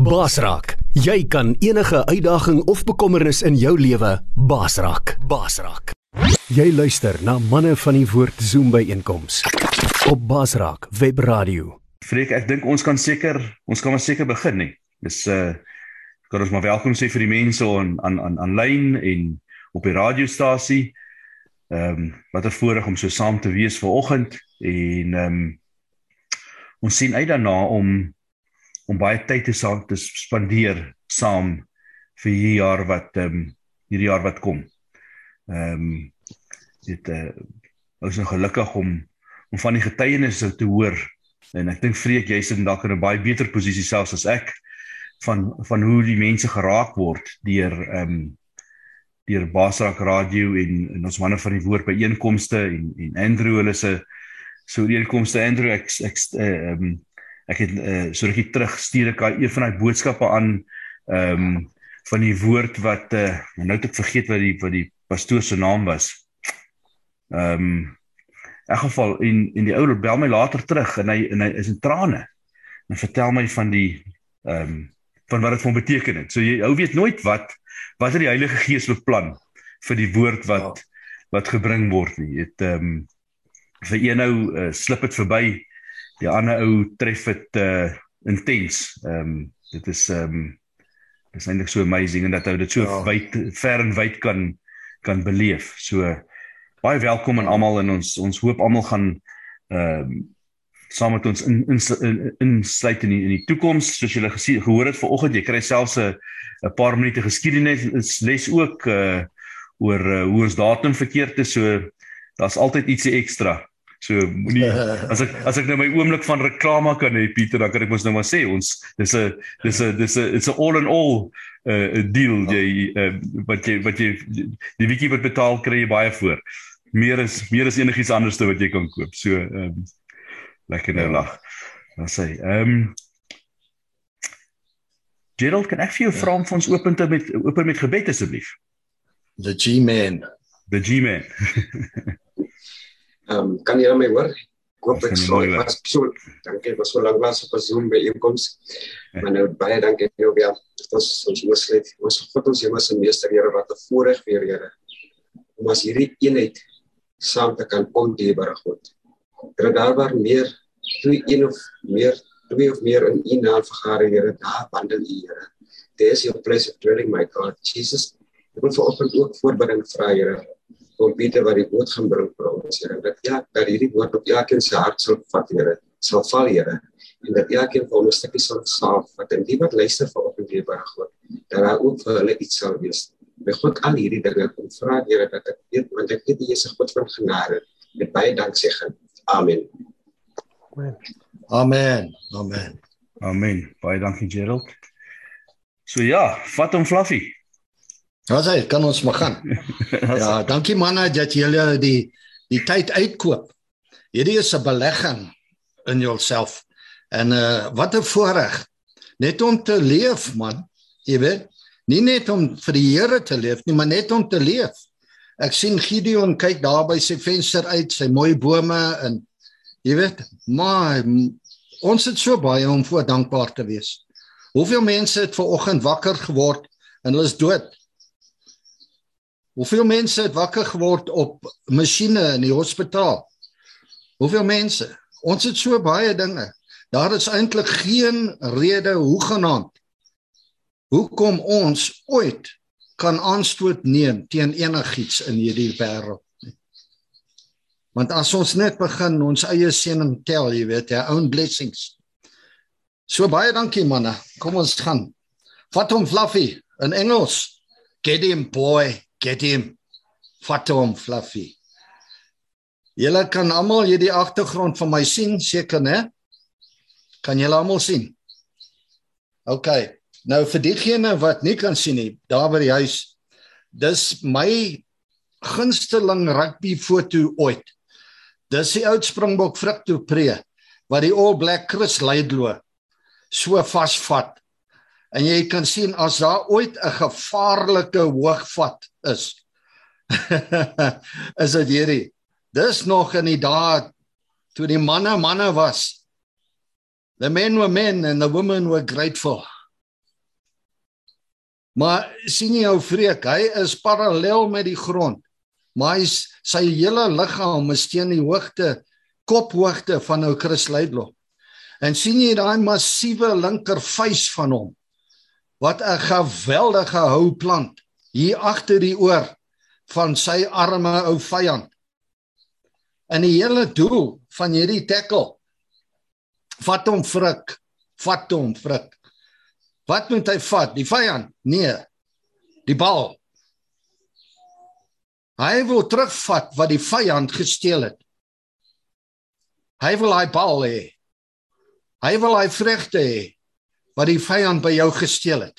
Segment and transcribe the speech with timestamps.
[0.00, 4.14] Basraak, jy kan enige uitdaging of bekommernis in jou lewe
[4.48, 5.10] basraak.
[5.28, 5.90] Basraak.
[6.48, 9.42] Jy luister na manne van die woord Zoom by einkoms
[10.08, 11.74] op Basraak Web Radio.
[12.00, 14.70] Freek, ek dink ons kan seker, ons kan maar seker begin nie.
[15.04, 15.52] Dis uh
[16.32, 19.34] kan ons maar welkom sê vir die mense aan aan aan aanlyn en
[19.76, 20.94] op die radiostasie.
[21.68, 25.60] Ehm um, wat 'n voorreg om so saam te wees vanoggend en ehm um,
[26.80, 28.14] ons sien uit daarna om
[28.90, 31.60] om baie tyd te saam te spandeer saam
[32.22, 33.46] vir hierdie jaar wat ehm um,
[33.90, 34.64] hierdie jaar wat kom.
[35.50, 35.94] Ehm um,
[36.86, 38.98] dit eh uh, is gelukkig om
[39.50, 40.96] om van die getuienisse te hoor
[41.58, 44.52] en ek dink vreek jy's in dalk in 'n baie beter posisie selfs as ek
[45.24, 48.36] van van hoe die mense geraak word deur ehm um,
[49.30, 53.60] deur Basrak Radio en en ons manne van die woord by einkomste en en Andrew
[53.60, 54.00] hulle se
[54.66, 56.98] so ooreenkomste Andrew ek ek ehm um,
[57.50, 60.56] ek het uh, so rukkie terug stuur ek een van daai boodskappe aan
[61.10, 61.68] ehm um,
[62.08, 65.58] van die woord wat uh, nou het ek vergeet wat die wat die pastoor se
[65.58, 66.12] naam was.
[67.34, 67.80] Ehm um,
[68.70, 71.70] in geval en en die ouer bel my later terug en hy en hy is
[71.72, 72.22] in trane.
[72.88, 74.02] En vertel my van die
[74.46, 74.80] ehm um,
[75.30, 76.32] van wat dit vir hom beteken het.
[76.32, 77.54] So jy ou weet nooit wat
[78.02, 79.34] wat het die Heilige Gees beplan
[79.86, 80.86] vir die woord wat ja.
[81.36, 82.44] wat gebring word nie.
[82.44, 82.94] Dit ehm um,
[83.90, 85.44] vir een nou uh, slip dit verby
[86.20, 87.90] die ander ou tref dit uh
[88.28, 89.00] intens.
[89.04, 89.36] Ehm um,
[89.72, 90.48] dit is ehm um,
[91.32, 93.02] dis eintlik so amazing en dat ou dit so ja.
[93.06, 94.50] wyd ver en wyd kan
[95.06, 95.72] kan beleef.
[95.80, 96.04] So
[96.84, 99.08] baie welkom aan almal en ons ons hoop almal gaan
[99.70, 100.20] ehm um,
[100.90, 101.60] saam met ons in
[102.42, 105.60] insluit in in die, in die toekoms soos julle gesien gehoor het vanoggend jy kry
[105.62, 106.16] selfs 'n
[106.66, 109.22] 'n paar minute geskiedenis les ook uh
[109.80, 111.80] oor uh, hoe ons datum verkeerd is so
[112.36, 113.69] daar's altyd ietsie ekstra
[114.00, 114.64] So moenie
[115.12, 117.92] as ek as ek nou my oomblik van reklame kan hê Pieter, dan kan ek
[117.92, 120.88] mos nou maar sê ons dis 'n dis 'n dis 'n it's a all in
[120.88, 121.28] all
[121.68, 122.56] 'n uh, deal ja.
[122.56, 123.12] jy uh,
[123.44, 124.16] wat jy wat jy
[124.80, 126.40] die wiki wat betaal kry jy baie voor.
[126.96, 129.12] Meer is meer is enigiets anderste wat jy kan koop.
[129.14, 129.84] So ehm um,
[130.72, 131.20] lekker nou ja.
[131.20, 131.36] lag.
[131.96, 132.82] Dan sê ehm um,
[135.40, 136.20] Gerald, kan ek vir jou ja.
[136.20, 138.48] vra om vir ons open te met open met gebed asseblief?
[139.40, 140.20] The G-man.
[140.68, 141.24] The G-man.
[143.30, 144.32] Ehm um, kan jy my hoor?
[144.80, 146.08] Ek hoop ek sou was so
[146.46, 148.46] dankie was so lank was op Zoom by inkoms.
[149.12, 149.20] Ja.
[149.22, 150.56] Maar nou baie dankie jou weer.
[150.80, 154.24] Dit was ons moes net ons God ons Here se meester Here wat 'n voorreg
[154.26, 154.70] weer Here
[155.60, 156.58] om as hierdie eenheid
[157.20, 158.90] saam te kan kom die Here God.
[159.62, 160.50] Dat daar waar meer
[161.02, 162.18] twee een of meer
[162.50, 165.52] twee of meer in U naam vergader Here daar wandel U Here.
[165.98, 168.16] There is your place of dwelling my God Jesus.
[168.56, 170.40] Ek wil vanoggend ook voorbereiding vra Here
[170.98, 174.14] om Pieter wat die woord gaan bring vir ons Here dat ja dat hierdie woord
[174.14, 176.80] op elkeen se hart sal vat Here sal val Here
[177.26, 180.22] en dat elkeen van ons 'n stukkie sal saaf wat in die wat luister vir
[180.22, 181.10] op die Here God
[181.48, 185.02] dat daar ook vir hulle iets sal wees by God al hierdie dinge kom vra
[185.08, 187.60] Here dat ek weet want ek weet jy is 'n God van genade
[187.94, 188.94] met baie dank sê gaan
[189.24, 189.68] amen.
[191.50, 192.14] Amen.
[192.30, 192.80] Amen.
[193.20, 193.74] Amen.
[193.82, 194.68] Baie dankie Gerald.
[195.84, 197.20] So ja vat hom fluffy.
[198.30, 199.36] Ja, sê, kan ons maar gaan.
[200.22, 202.12] ja, dankie manne dat julle die
[202.50, 203.50] die tyd uitkoop.
[204.14, 205.30] Hierdie is 'n belegging
[205.86, 206.64] in jouself.
[207.08, 208.66] En uh wat 'n voorreg
[209.18, 210.68] net om te leef, man.
[211.04, 211.48] Jy weet,
[211.86, 214.72] nie net om vir die Here te leef nie, maar net om te leef.
[215.40, 219.26] Ek sien Gideon kyk daar by sy venster uit, sy mooi bome en
[219.82, 221.04] jy weet, maar
[221.82, 224.04] ons het so baie om voor dankbaar te wees.
[224.52, 226.66] Hoeveel mense het ver oggend wakker geword
[227.04, 227.79] en hulle is dood?
[229.60, 233.26] Hoeveel mense het wakker geword op masjiene in die hospitaal?
[234.22, 234.88] Hoeveel mense?
[235.20, 236.46] Ons het so baie dinge.
[236.90, 239.76] Daar is eintlik geen rede hoegenaamd
[240.90, 242.48] hoekom ons ooit
[243.00, 246.56] kan aanstoot neem teen enigiets in hierdie wêreld nie.
[247.96, 251.94] Want as ons net begin ons eie seëning tel, jy weet, our own blessings.
[253.10, 254.12] So baie dankie manne.
[254.42, 255.08] Kom ons gaan.
[255.74, 257.62] Vat hom Fluffy in Engels.
[258.06, 258.98] Get him boy.
[259.20, 259.76] Get him.
[260.46, 261.50] Vat hom Fluffy.
[263.00, 266.10] Julle kan almal hierdie agtergrond van my sien, seker né?
[267.24, 268.08] Kan julle almal sien?
[269.48, 269.68] OK.
[270.28, 273.16] Nou vir diegene wat nie kan sien nie, daar by die huis.
[273.72, 274.48] Dis my
[275.40, 277.64] gunsteling rugby foto ooit.
[278.50, 280.40] Dis die oud Springbok Frikto Pre
[280.90, 282.58] wat die All Black Chris Laidlow
[283.30, 284.39] so vasvat
[285.10, 289.34] En jy kan sien as daar ooit 'n gevaarlike hoogvat is.
[291.44, 292.12] is dit hierdie.
[292.54, 293.90] Dis nog in die dae
[294.54, 296.06] toe die manne manne was.
[297.18, 299.44] The men were men and the women were grateful.
[301.76, 305.20] Maar sien jy ou vreek, hy is parallel met die grond.
[305.78, 308.80] Maar hy sy hele liggaam is teen die hoogte
[309.30, 311.12] kophoogte van ou Chris Leidlow.
[311.80, 314.70] En sien jy daai massiewe linkervuis van hom?
[315.60, 317.82] Wat 'n geweldige hou plant
[318.16, 319.28] hier agter die oor
[319.92, 321.68] van sy arme ou vyand.
[323.12, 325.36] En die hele doel van hierdie tackle
[326.64, 327.60] vat hom frik,
[328.00, 328.96] vat hom frik.
[329.84, 330.74] Wat moet hy vat?
[330.74, 331.34] Die vyand?
[331.42, 331.74] Nee.
[332.66, 333.18] Die bal.
[335.40, 337.98] Hy wil terugvat wat die vyand gesteel het.
[339.80, 340.80] Hy wil hy bal hê.
[342.04, 343.39] Hy wil hy vrugte hê
[344.00, 345.58] wat die vyand by jou gesteel het.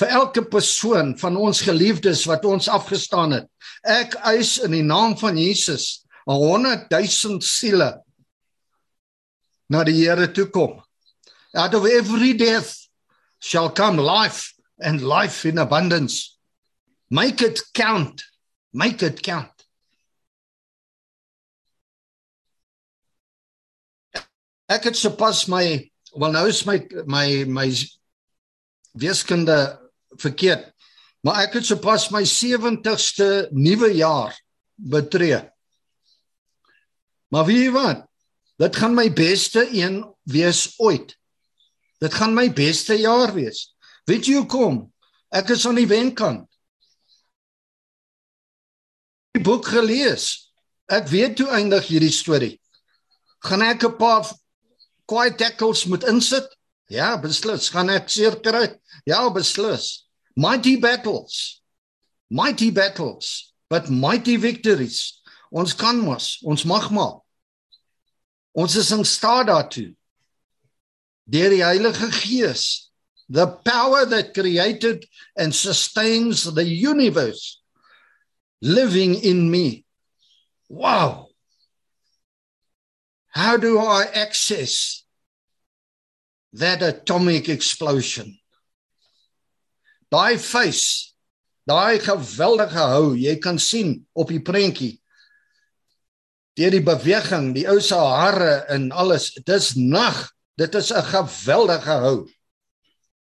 [0.00, 3.48] Vir elke persoon van ons geliefdes wat ons afgestaan het,
[3.84, 8.00] ek eis in die naam van Jesus 'n 100 000 siele
[9.68, 10.80] na die Here toe kom.
[11.54, 12.88] Out of every death
[13.40, 16.38] shall come life and life in abundance.
[17.10, 18.24] Make it count.
[18.72, 19.52] Make it count.
[24.68, 27.68] Ek het sopas my wel nou is my my my
[28.92, 29.56] wiskunde
[30.20, 30.72] verkeerd.
[31.22, 34.34] Maar ek het sopas my 70ste nuwe jaar
[34.74, 35.40] betree.
[37.32, 38.02] Maar weet,
[38.60, 41.14] dit gaan my beste een wees ooit.
[42.02, 43.70] Dit gaan my beste jaar wees.
[44.04, 44.82] Weet jy hoekom?
[45.32, 46.48] Ek is aan die wenkant.
[49.32, 50.52] Die boek gelees.
[50.90, 52.58] Ek weet hoe eindig hierdie storie.
[53.46, 54.26] Gaan ek 'n paar
[55.08, 56.46] kwaai tackles moet insit?
[56.92, 57.70] Ja, beslis.
[57.72, 58.68] Gaan ek seer kry?
[59.08, 60.08] Ja, beslis.
[60.36, 61.62] Mighty battles.
[62.32, 65.20] Mighty battles, but mighty victories.
[65.52, 67.18] Ons kan mos, ons mag maar.
[68.56, 69.90] Ons is in staat daartoe.
[71.28, 72.92] Deur die Heilige Gees,
[73.28, 75.04] the power that created
[75.36, 77.60] and sustains the universe
[78.62, 79.84] living in me.
[80.68, 81.31] Wow.
[83.32, 85.04] How do I access
[86.52, 88.38] that atomic explosion?
[90.12, 91.14] Daai face,
[91.64, 94.98] daai geweldige hou, jy kan sien op die prentjie.
[96.60, 100.28] Deur die beweging, die ou se hare en alles, dis nag.
[100.60, 102.28] Dit is 'n geweldige hou.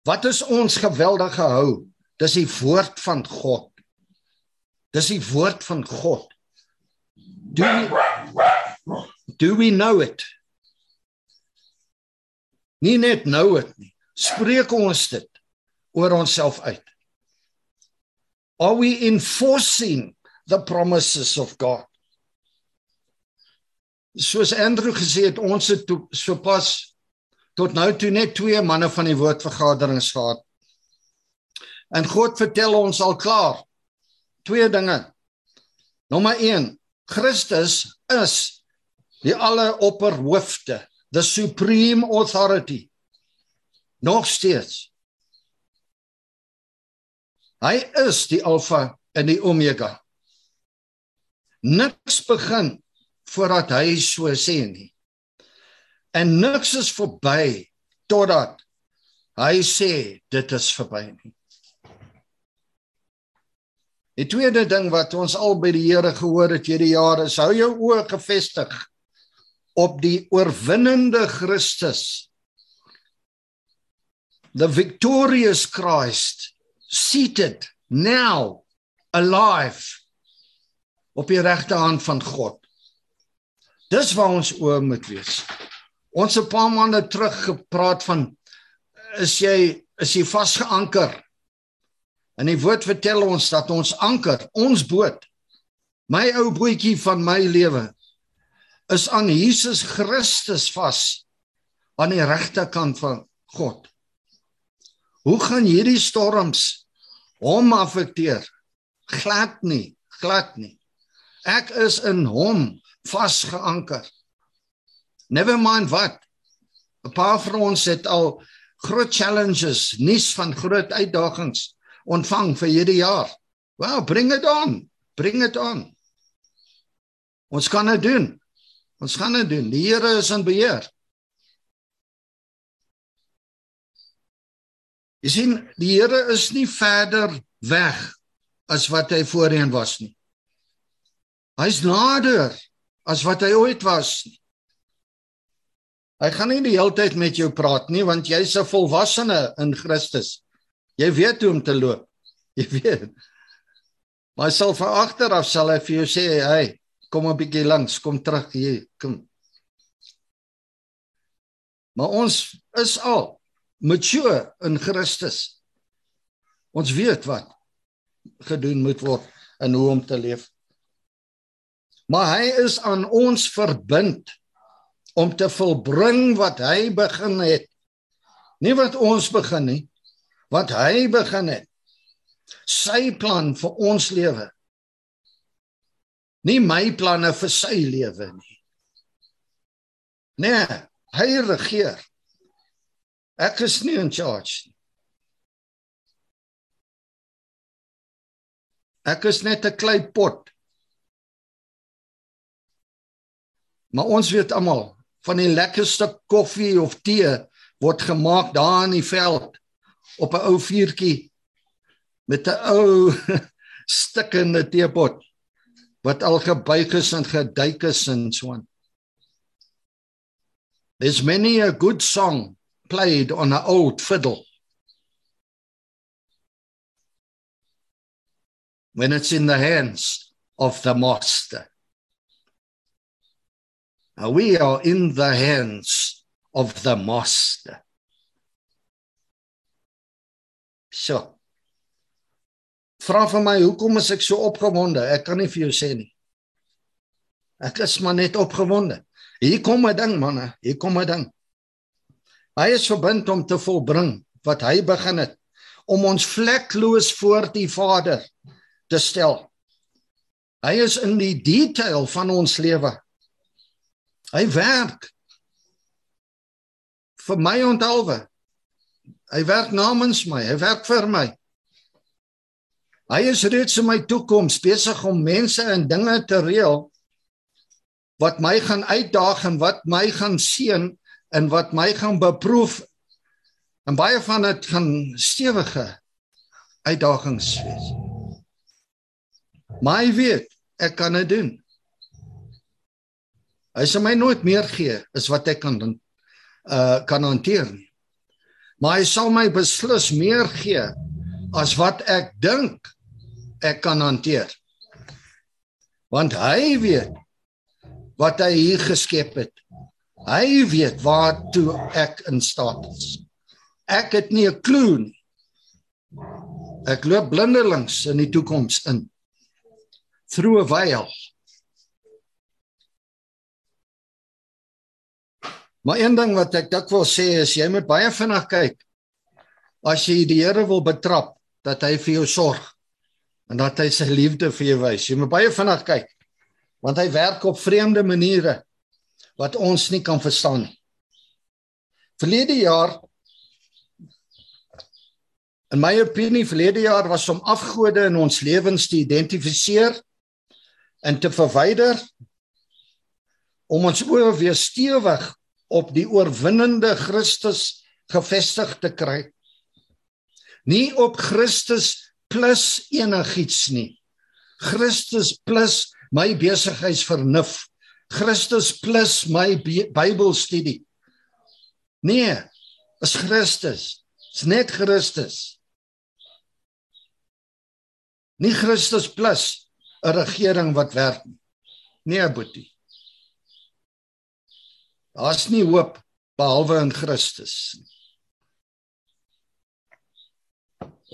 [0.05, 1.87] Wat is ons geweldige hou?
[2.17, 3.71] Dis die woord van God.
[4.93, 6.29] Dis die woord van God.
[7.53, 8.16] Do we,
[9.37, 10.23] do we know it?
[12.81, 13.93] Nie net nou dit nie.
[14.17, 15.41] Spreek ons dit
[15.97, 16.83] oor onsself uit.
[18.59, 20.15] Are we enforcing
[20.49, 21.85] the promises of God?
[24.17, 25.85] Soos Andrew gesê het, ons het
[26.17, 26.95] sopas
[27.57, 30.41] tot nou toe net twee manne van die woordvergaderings gehad.
[31.93, 33.61] En God vertel ons al klaar
[34.47, 34.97] twee dinge.
[36.09, 36.71] Nommer 1,
[37.09, 37.83] Christus
[38.13, 38.56] is
[39.25, 40.81] die alleropperhoofde,
[41.11, 42.89] the supreme authority.
[43.99, 44.91] Nog steeds.
[47.63, 49.95] Hy is die alfa en die omega.
[51.65, 52.75] Niks begin
[53.31, 54.91] voordat hy so sê nie.
[56.13, 57.65] En niks is verby
[58.09, 58.61] totdat
[59.37, 59.91] hy sê
[60.33, 61.33] dit is verby nie.
[64.17, 67.51] Die tweede ding wat ons al by die Here gehoor het hierdie jare is hou
[67.53, 68.71] jou oë gefestig
[69.77, 72.29] op die oorwinnende Christus.
[74.57, 76.55] The victorious Christ
[76.89, 78.63] seated now
[79.13, 79.85] alive
[81.13, 82.57] op die regterhand van God.
[83.93, 85.43] Dis waar ons oë moet wees.
[86.11, 88.37] Ons het 'n paar maande terug gepraat van
[89.17, 91.27] is jy is jy vasgeanker
[92.37, 95.23] En die woord vertel ons dat ons anker, ons boot,
[96.13, 97.87] my ou bootjie van my lewe
[98.93, 101.27] is aan Jesus Christus vas
[101.99, 103.23] aan die regterkant van
[103.57, 103.87] God.
[105.27, 106.87] Hoe gaan hierdie storms
[107.43, 108.45] hom affekteer?
[109.11, 110.77] Glad nie, glad nie.
[111.47, 112.77] Ek is in hom
[113.07, 114.05] vasgeanker.
[115.27, 116.23] Never mind wat.
[117.03, 118.41] 'n Paar van ons het al
[118.83, 121.75] groot challenges, nuus van groot uitdagings
[122.05, 123.31] ontvang vir hierdie jaar.
[123.77, 124.89] Well, bring it on.
[125.15, 125.95] Bring it on.
[127.47, 128.41] Ons kan dit doen.
[129.03, 129.69] Ons gaan dit doen.
[129.69, 130.85] Die Here is in beheer.
[135.25, 137.33] Jy sien, die Here is nie verder
[137.65, 137.99] weg
[138.71, 140.13] as wat hy voorheen was nie.
[141.57, 142.53] Hy's nader
[143.07, 144.37] as wat hy ooit was nie.
[146.21, 149.73] Hy gaan nie die hele tyd met jou praat nie want jy's 'n volwassene in
[149.77, 150.41] Christus.
[150.97, 152.09] Jy weet hoe om te loop.
[152.57, 153.11] Jy weet.
[154.37, 157.99] Maar sal van agter af sal hy vir jou sê, "Hey, kom 'n bietjie langs,
[157.99, 159.27] kom terug hier, kom."
[161.97, 163.41] Maar ons is al
[163.77, 165.61] mature in Christus.
[166.71, 167.49] Ons weet wat
[168.45, 169.25] gedoen moet word
[169.59, 170.49] en hoe om te leef.
[172.07, 174.29] Maar hy is aan ons verbind
[175.17, 177.65] om te volbring wat hy begin het.
[178.61, 179.81] Nie wat ons begin nie,
[180.53, 181.65] wat hy begin het.
[182.69, 184.45] Sy plan vir ons lewe.
[186.47, 188.57] Nie my planne vir sy lewe nie.
[190.45, 190.77] Nee,
[191.17, 191.97] hy regeer.
[193.37, 194.75] Ek is nie in charge nie.
[199.07, 200.49] Ek is net 'n klei pot.
[203.95, 207.29] Maar ons weet almal van die lekkerste koffie of tee
[207.83, 209.55] word gemaak daar in die veld
[210.19, 211.31] op 'n ou vuurtjie
[212.27, 213.11] met 'n ou
[214.01, 215.26] stikkende teepot
[216.07, 218.67] wat al gebuig is en geduik is en so on.
[220.99, 222.55] There's many a good song
[222.89, 224.45] played on an old fiddle.
[228.93, 231.67] When it's in the hands of the master.
[234.15, 236.23] Now we are in the hands
[236.53, 237.83] of the master.
[240.89, 241.36] So.
[243.03, 245.03] Vra vir my, hoekom is ek so opgewonde?
[245.13, 246.09] Ek kan nie vir jou sê nie.
[247.63, 249.03] Ek is maar net opgewonde.
[249.41, 251.25] Hier kom 'n ding manne, hier kom 'n ding.
[252.57, 255.37] Hy is verbind om te volbring wat hy begin het
[255.85, 258.23] om ons vlekloos voor die Vader
[258.89, 259.51] te stel.
[260.65, 262.91] Hy is in die detail van ons lewe.
[264.33, 265.13] Hy werk
[267.27, 268.27] vir my onthaalwe.
[269.31, 271.27] Hy werk namens my, hy werk vir my.
[273.07, 276.89] Hy is reeds in my toekoms besig om mense en dinge te reël
[278.19, 280.89] wat my gaan uitdaag en wat my gaan seën
[281.37, 282.81] en wat my gaan beproef.
[283.87, 285.85] En baie van dit gaan stewige
[286.83, 287.87] uitdagings wees.
[289.79, 290.51] Maar hy weet
[290.83, 291.49] ek kan dit doen.
[293.77, 297.87] Hy sal my nooit meer gee as wat ek kan uh kan hanteer nie.
[298.83, 300.83] Maar hy sal my beslis meer gee
[301.55, 302.96] as wat ek dink
[303.63, 304.49] ek kan hanteer.
[306.13, 307.13] Want hy weet
[308.17, 309.53] wat hy hier geskep het.
[310.27, 313.19] Hy weet waartoe ek in staat is.
[313.87, 315.15] Ek het nie 'n klou nie.
[316.87, 319.09] Ek loop blindelings in die toekoms in.
[320.27, 321.07] Through a veil.
[325.81, 328.83] Maar een ding wat ek dikwels sê is jy moet baie vinnig kyk
[329.87, 332.76] as jy die Here wil betrap dat hy vir jou sorg
[333.47, 335.07] en dat hy sy liefde vir jou wys.
[335.09, 336.13] Jy moet baie vinnig kyk
[336.85, 338.59] want hy werk op vreemde maniere
[339.41, 340.75] wat ons nie kan verstaan nie.
[342.21, 342.93] Verlede jaar
[345.73, 349.97] in my opinie verlede jaar was om afgode in ons lewens te identifiseer
[351.05, 351.99] en te verwyder
[353.67, 355.25] om ons oë weer stewig
[355.67, 359.25] op die oorwinnende Christus gefestig te kry.
[360.63, 363.99] Nie op Christus plus enigiets nie.
[364.59, 367.67] Christus plus my besigheidsvernuf.
[368.09, 369.55] Christus plus my
[369.91, 370.83] Bybelstudie.
[372.01, 372.43] Nee,
[373.01, 374.03] is Christus.
[374.33, 375.57] Is net Christus.
[378.39, 379.67] Nie Christus plus
[380.03, 381.39] 'n regering wat werk nie.
[382.05, 382.71] Nee, boetie.
[385.17, 385.97] Daar's nie hoop
[386.37, 387.75] behalwe in Christus.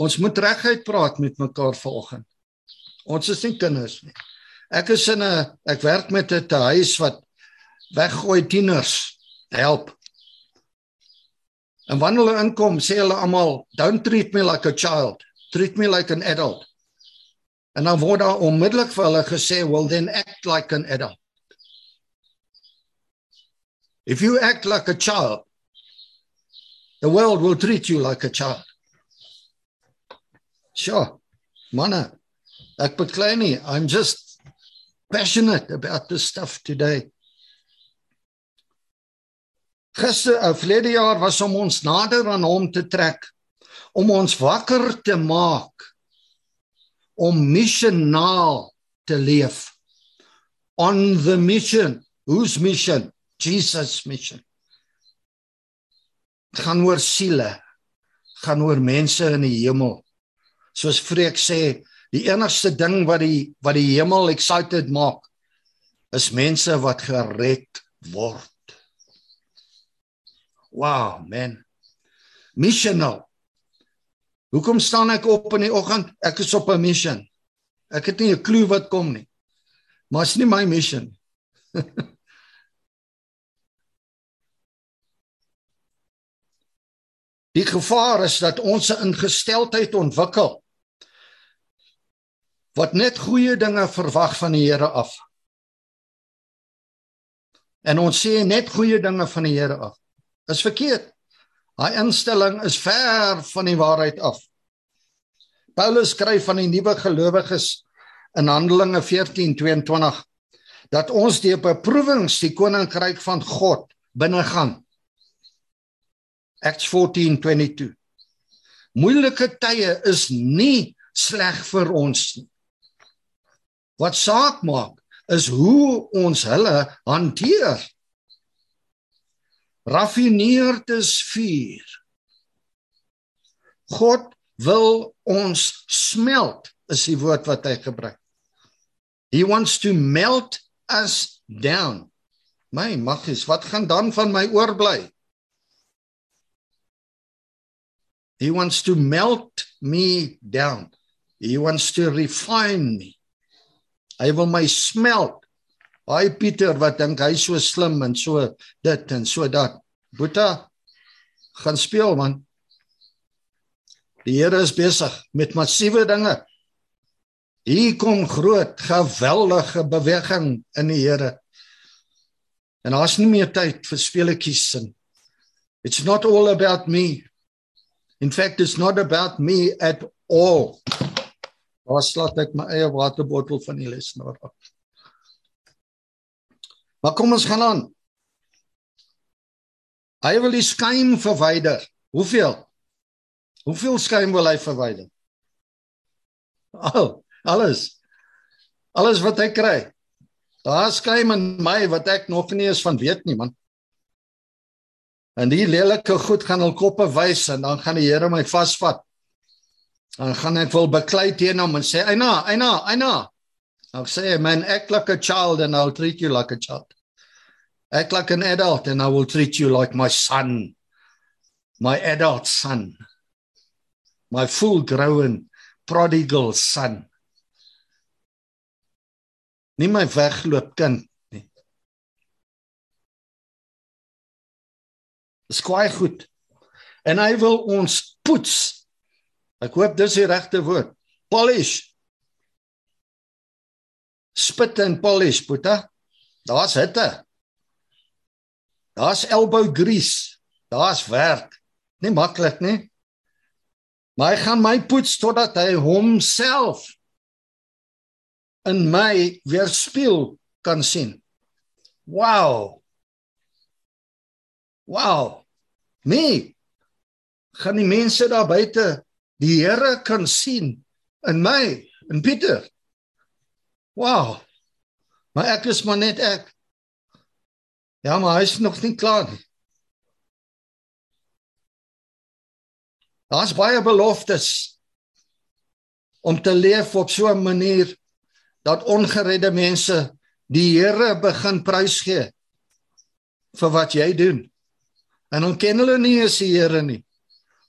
[0.02, 2.26] Ons moet reguit praat met mekaar vanoggend.
[3.06, 4.14] Ons is nie kinders nie.
[4.74, 7.22] Ek is in 'n ek werk met 'n huis wat
[7.96, 9.20] weggooi tieners
[9.50, 9.92] help.
[11.90, 15.88] En wanneer hulle inkom, sê hulle almal, "Don't treat me like a child, treat me
[15.88, 16.66] like an adult."
[17.76, 21.20] En dan word daar onmiddellik vir hulle gesê, "Well then act like an adult."
[24.06, 25.46] If you act like a child,
[27.02, 28.73] the world will treat you like a child.
[30.74, 31.20] Sure.
[31.74, 32.12] Manne,
[32.82, 34.40] ek beklei nie, I'm just
[35.12, 37.10] passionate about this stuff today.
[39.98, 43.26] Gister, uh, verlede jaar was om ons nader aan hom te trek,
[43.94, 45.94] om ons wakker te maak
[47.14, 48.74] om missionaal
[49.06, 49.70] te leef.
[50.82, 52.02] On the mission.
[52.26, 53.12] Whose mission?
[53.38, 54.42] Jesus mission.
[56.54, 57.50] gaan oor siele,
[58.46, 60.03] gaan oor mense in die hemel.
[60.74, 65.22] Soos Freek sê, die enigste ding wat die wat die hemel excited maak
[66.14, 67.82] is mense wat gered
[68.14, 68.50] word.
[70.74, 71.64] Wow, man.
[72.58, 73.24] Missional.
[74.54, 76.14] Hoekom staan ek op in die oggend?
[76.22, 77.28] Ek is op 'n mission.
[77.90, 79.28] Ek het nie 'n klou wat kom nie.
[80.10, 81.18] Maar is nie my mission.
[87.54, 90.63] Die gevaar is dat ons 'n ingesteldheid ontwikkel
[92.78, 95.14] wat net goeie dinge verwag van die Here af.
[97.84, 99.98] En ons sê net goeie dinge van die Here af.
[100.50, 101.12] Is verkeerd.
[101.78, 104.38] Daai instelling is ver van die waarheid af.
[105.74, 107.84] Paulus skryf van die nuwe gelowiges
[108.38, 110.22] in Handelinge 14:22
[110.94, 114.86] dat ons deur beproewings die koninkryk van God binne gaan.
[116.62, 117.94] Acts 14:22.
[118.94, 122.50] Moeilike tye is nie sleg vir ons nie.
[124.02, 124.98] Wat saak maak
[125.32, 127.80] is hoe ons hulle hanteer.
[129.84, 131.88] Raffineerd is vuur.
[133.94, 134.32] God
[134.64, 138.20] wil ons smelt is die woord wat hy gebruik.
[139.34, 140.60] He wants to melt
[140.92, 142.10] us down.
[142.74, 145.10] My maggies, wat gaan dan van my oorbly?
[148.40, 150.92] He wants to melt me down.
[151.40, 153.18] He wants to refine me.
[154.22, 155.42] Hy wil my smelt.
[156.10, 158.50] Hy Pieter wat dink hy so slim en so
[158.84, 159.80] dit en so dat.
[160.18, 160.68] Boeta
[161.64, 162.42] gaan speel man.
[164.24, 166.38] Die Here is besig met massiewe dinge.
[167.64, 171.38] Hier kom groot, geweldige beweging in die Here.
[172.84, 174.90] En daar's nie meer tyd vir speletjies sin.
[175.84, 177.24] It's not all about me.
[178.20, 180.82] In fact, it's not about me at all.
[181.84, 184.72] Waar slaat ek my eie waterbottel van die lesenaar af?
[187.04, 187.82] Maar kom ons gaan aan.
[190.24, 191.84] Hy wil die skuim verwyder.
[192.16, 192.56] Hoeveel?
[193.68, 195.10] Hoeveel skuim wil hy verwyder?
[196.94, 197.10] Al,
[197.44, 197.90] alles.
[198.96, 199.76] Alles wat hy kry.
[200.64, 203.52] Daar skuim in my wat ek nog nie eens van weet nie, man.
[205.36, 209.02] En die lelike goed gaan hul koppe wys en dan gaan die Here my vasvat.
[210.18, 213.30] Dan gaan ek wil beklei teen hom en sê, "Eina, Eina, Eina."
[213.94, 216.94] I'll say, "Man, act like a child and I'll treat you like a child.
[217.92, 220.76] Act like an adult and I will treat you like my son.
[221.80, 222.98] My adult son.
[224.32, 225.50] My full-grown
[225.86, 227.10] prodigal son."
[229.78, 231.50] Nie my wegloop kind nie.
[235.50, 236.28] Dis kwaai goed.
[237.06, 238.73] En hy wil ons poets
[239.64, 240.92] Ek hoop dis die regte woord.
[241.32, 241.80] Polish.
[244.36, 245.80] Spit en polish, puta.
[246.50, 247.08] Daar's hitte.
[248.98, 250.40] Daar's elbow grease.
[250.74, 251.56] Daar's werk.
[252.04, 252.80] Nie maklik nie.
[254.20, 256.84] Maar hy gaan my poets totdat hy homself
[258.70, 261.16] in my weerspieël kan sien.
[262.04, 262.84] Wow.
[264.86, 265.42] Wow.
[266.04, 266.52] Nee.
[267.58, 269.04] Gaan die mense daar buite
[269.42, 270.86] die Here kan sien
[271.28, 272.64] in my, in Pieter.
[273.96, 274.42] Wow.
[275.34, 276.50] Maar ek is maar net ek.
[278.04, 279.42] Ja, maar hy is nog nie klaar nie.
[283.34, 284.78] Daar's baie beloftes
[286.22, 287.98] om te leef op so 'n manier
[288.62, 290.14] dat ongeredde mense
[290.48, 292.30] die Here begin prys gee
[293.58, 294.52] vir wat jy doen.
[295.30, 297.04] En dan ken hulle nie eens die Here nie.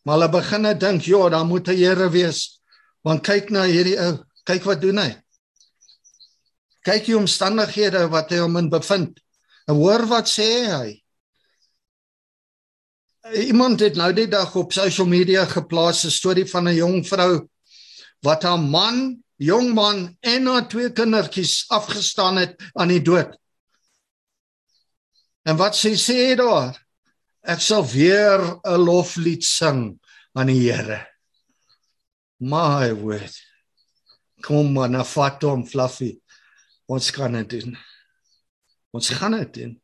[0.04, 2.60] Maar hulle begin net dink, "Ja, daar moet 'n Here wees."
[3.02, 5.16] Want kyk na hierdie ou, kyk wat doen hy.
[6.84, 9.20] Kyk die omstandighede wat hy hom in bevind.
[9.68, 11.04] En hoor wat sê hy?
[13.32, 17.48] Iemand het nou die dag op social media geplaas 'n storie van 'n jong vrou
[18.20, 23.36] wat haar man, jong man en haar twee kindertjies afgestaan het aan die dood.
[25.44, 26.83] En wat sy sê daar?
[27.44, 30.00] Ek sal weer 'n loflied sing
[30.32, 31.04] aan die Here.
[32.40, 33.36] My word.
[34.40, 36.20] Kom maar na Fatom Fluffy.
[36.88, 37.76] Ons kan dit doen.
[38.92, 39.82] Ons gaan dit doen.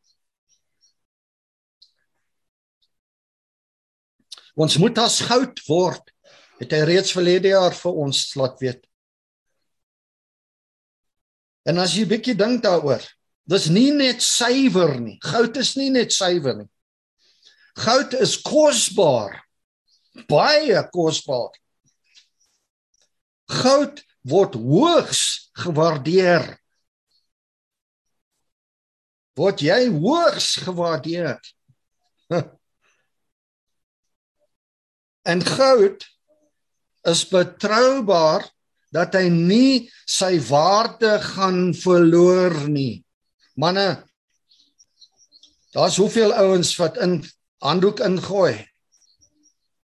[4.57, 6.03] Ons moet as goud word.
[6.61, 8.83] Het hy reeds verlede jaar vir ons laat weet.
[11.68, 13.05] En as jy bietjie dink daaroor,
[13.44, 15.18] dis nie net suiwer nie.
[15.20, 16.70] Goud is nie net suiwer nie.
[17.74, 19.40] Goud is kosbaar.
[20.28, 21.54] baie kosbaar.
[23.50, 26.56] Goud word hoogs gewaardeer.
[29.38, 31.38] Word jy hoogs gewaardeer?
[35.30, 36.00] En goud
[37.06, 38.46] is betroubaar
[38.90, 43.04] dat hy nie sy waarde gaan verloor nie.
[43.61, 44.00] Manne,
[45.76, 47.20] daar's hoeveel ouens wat in
[47.62, 48.66] handdoek ingooi.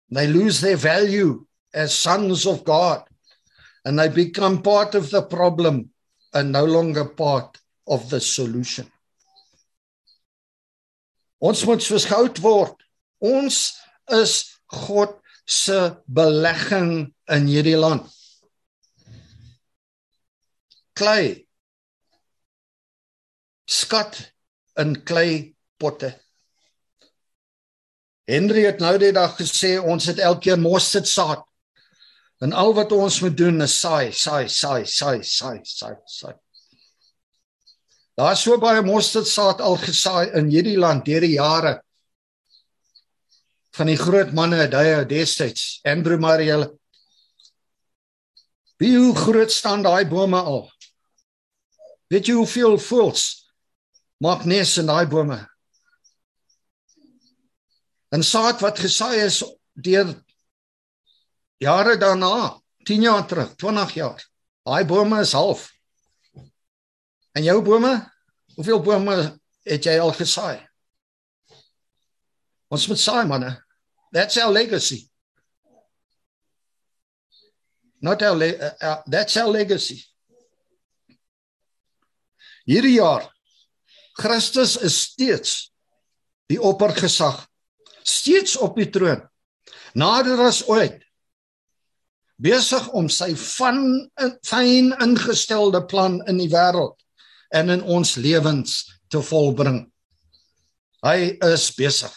[0.09, 3.03] They lose their value as sons of God
[3.83, 5.89] and they become part of the problem
[6.33, 8.91] and no longer part of the solution.
[11.39, 12.75] Ons moet verskout word.
[13.21, 13.77] Ons
[14.09, 15.13] is God
[15.45, 18.07] se belegging in hierdie land.
[20.97, 21.45] Klei.
[23.67, 24.31] Skat
[24.79, 26.15] in klei potte.
[28.27, 31.45] Henry het nou die dag gesê ons het elkeen mosterd saad.
[32.43, 36.35] En al wat ons moet doen is saai, saai, saai, saai, saai, saai, saai.
[38.17, 41.77] Daar is so baie mosterd saad al gesaai in hierdie land deur die jare
[43.77, 46.65] van die groot manne daai destyds, Andrew Mariel.
[48.81, 50.63] Wie hoe groot staan daai bome al?
[52.09, 53.27] Weet jy hoeveel voels
[54.23, 55.37] maak nes in daai bome?
[58.09, 59.41] En saad wat gesaai is
[59.73, 60.13] deur
[61.57, 64.21] jare daarna, 10 jaar terug, 20 jaar.
[64.63, 65.67] Daai bome is half.
[67.31, 68.11] En jou bome?
[68.55, 70.67] Hoeveel bome het jy al gesaai?
[72.67, 73.53] Ons moet saai manne.
[74.11, 75.09] That's our legacy.
[78.01, 80.03] Not our le uh, uh, that's our legacy.
[82.67, 83.25] Hierdie jaar
[84.17, 85.71] Christus is steeds
[86.51, 87.46] die oppergesag
[88.07, 89.21] steeds op die troon.
[89.97, 91.01] Nader as ooit.
[92.37, 93.79] Besig om sy van
[94.45, 96.95] fyn ingestelde plan in die wêreld
[97.57, 99.85] en in ons lewens te volbring.
[101.05, 102.13] Hy is besig.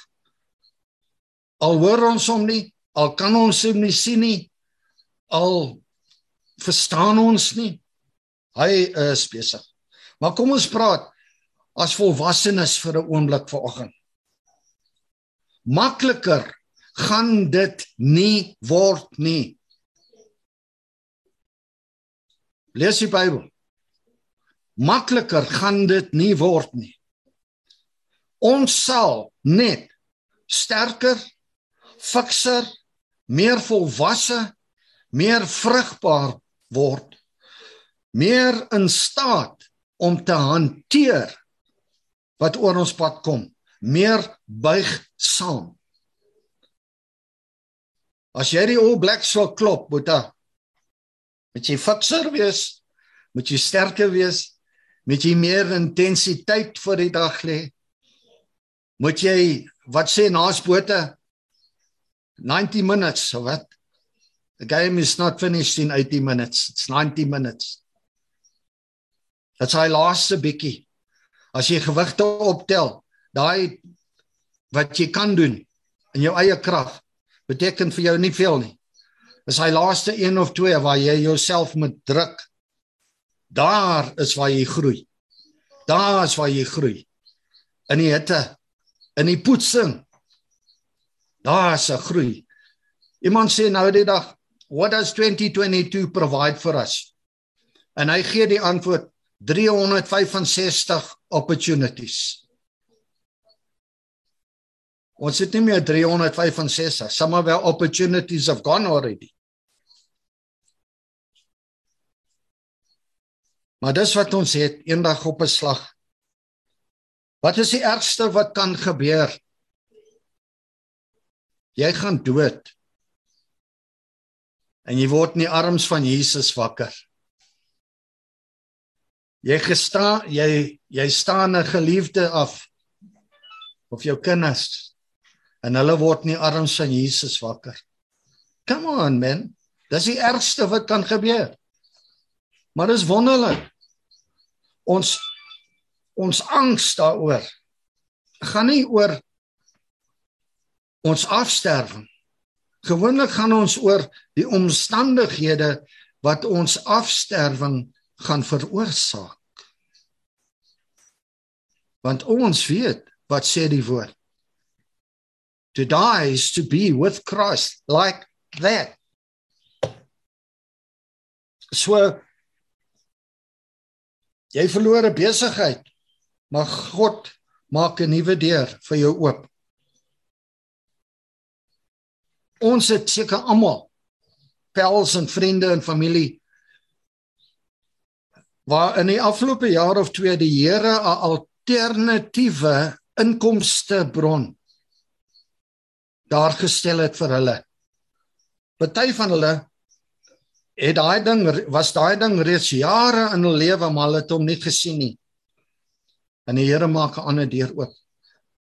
[1.64, 4.50] Al hoor ons hom nie, al kan ons hom nie sien nie,
[5.32, 5.78] al
[6.60, 7.78] verstaan ons nie.
[8.58, 8.70] Hy
[9.12, 9.62] is besig.
[10.20, 11.06] Maar kom ons praat
[11.80, 13.94] as volwassenes vir 'n oomblik vanoggend
[15.62, 16.44] makliker
[17.06, 19.56] gaan dit nie word nie.
[22.74, 23.44] Lees die Bybel.
[24.80, 26.94] Makliker gaan dit nie word nie.
[28.40, 29.90] Ons sal net
[30.48, 31.18] sterker,
[32.00, 32.64] fikser,
[33.28, 34.38] meer volwasse,
[35.12, 36.38] meer vrugbaar
[36.72, 37.18] word.
[38.16, 39.68] Meer in staat
[40.00, 41.30] om te hanteer
[42.40, 43.44] wat oor ons pad kom
[43.80, 45.72] meer buigsaam.
[48.36, 52.80] As jy die All Blacks wil klop, moet jy fikser wees,
[53.34, 54.44] moet jy sterker wees,
[55.08, 57.60] moet jy meer intensiteit vir die dag lê.
[59.00, 59.38] Moet jy
[59.90, 61.16] wat sê naas Boeta
[62.38, 63.66] 90 minutes of wat?
[64.60, 66.68] The game is not finished in 80 minutes.
[66.68, 67.80] It's 90 minutes.
[69.58, 70.84] Dit's hy laaste bietjie.
[71.56, 73.00] As jy gewigte optel,
[73.36, 73.80] daai
[74.74, 75.58] wat jy kan doen
[76.14, 77.00] in jou eie krag
[77.50, 78.74] beteken vir jou nie veel nie.
[79.46, 82.36] Dis hy laaste een of twee waar jy jouself moet druk.
[83.50, 84.98] Daar is waar jy groei.
[85.90, 87.00] Daar is waar jy groei.
[87.90, 88.38] In die hitte,
[89.18, 89.96] in die poetsing.
[91.42, 92.46] Daar is 'n groei.
[93.20, 94.36] Iemand sê nou die dag,
[94.68, 97.14] what does 2022 provide for us?
[97.96, 99.10] En hy gee die antwoord
[99.44, 102.46] 365 opportunities.
[105.20, 107.10] Ons het nie meer 365.
[107.12, 109.28] Some of our opportunities have gone already.
[113.84, 115.80] Maar dis wat ons het eendag op 'n slag.
[117.44, 119.28] Wat is die ergste wat kan gebeur?
[121.76, 122.76] Jy gaan dood.
[124.84, 126.92] En jy word in die arms van Jesus wakker.
[129.40, 132.68] Jy gestaan jy jy staan 'n geliefde af
[133.88, 134.89] of jou kinders
[135.66, 137.76] en hulle word in die arms van Jesus wakker.
[138.68, 139.48] Come on man.
[139.90, 141.52] Dis die ergste wat kan gebeur.
[142.78, 143.66] Maar dis wonderlik.
[144.88, 145.18] Ons
[146.20, 147.44] ons angs daaroor
[148.44, 149.14] gaan nie oor
[151.06, 152.04] ons afsterwing.
[152.84, 154.04] Gewoonlik gaan ons oor
[154.36, 155.78] die omstandighede
[156.24, 157.82] wat ons afsterwing
[158.26, 159.36] gaan veroorsaak.
[162.04, 164.16] Want ons weet wat sê die woord
[165.74, 168.26] To die is to be with Christ like
[168.60, 168.96] that.
[171.72, 172.18] So
[174.50, 175.86] jy verloor 'n besigheid,
[176.50, 177.30] maar God
[177.70, 179.46] maak 'n nuwe deur vir jou oop.
[182.60, 183.90] Ons het seker almal
[184.74, 186.40] pels en vriende en familie
[188.70, 194.59] waar in die afgelope jaar of twee die Here 'n alternatiewe inkomste bron
[196.30, 197.56] daar gestel het vir hulle.
[198.80, 199.54] Party van hulle
[200.80, 204.46] het daai ding was daai ding reeds jare in hul lewe maar hulle het hom
[204.46, 205.14] nie gesien nie.
[206.48, 207.92] En die Here maak 'n ander deur oop.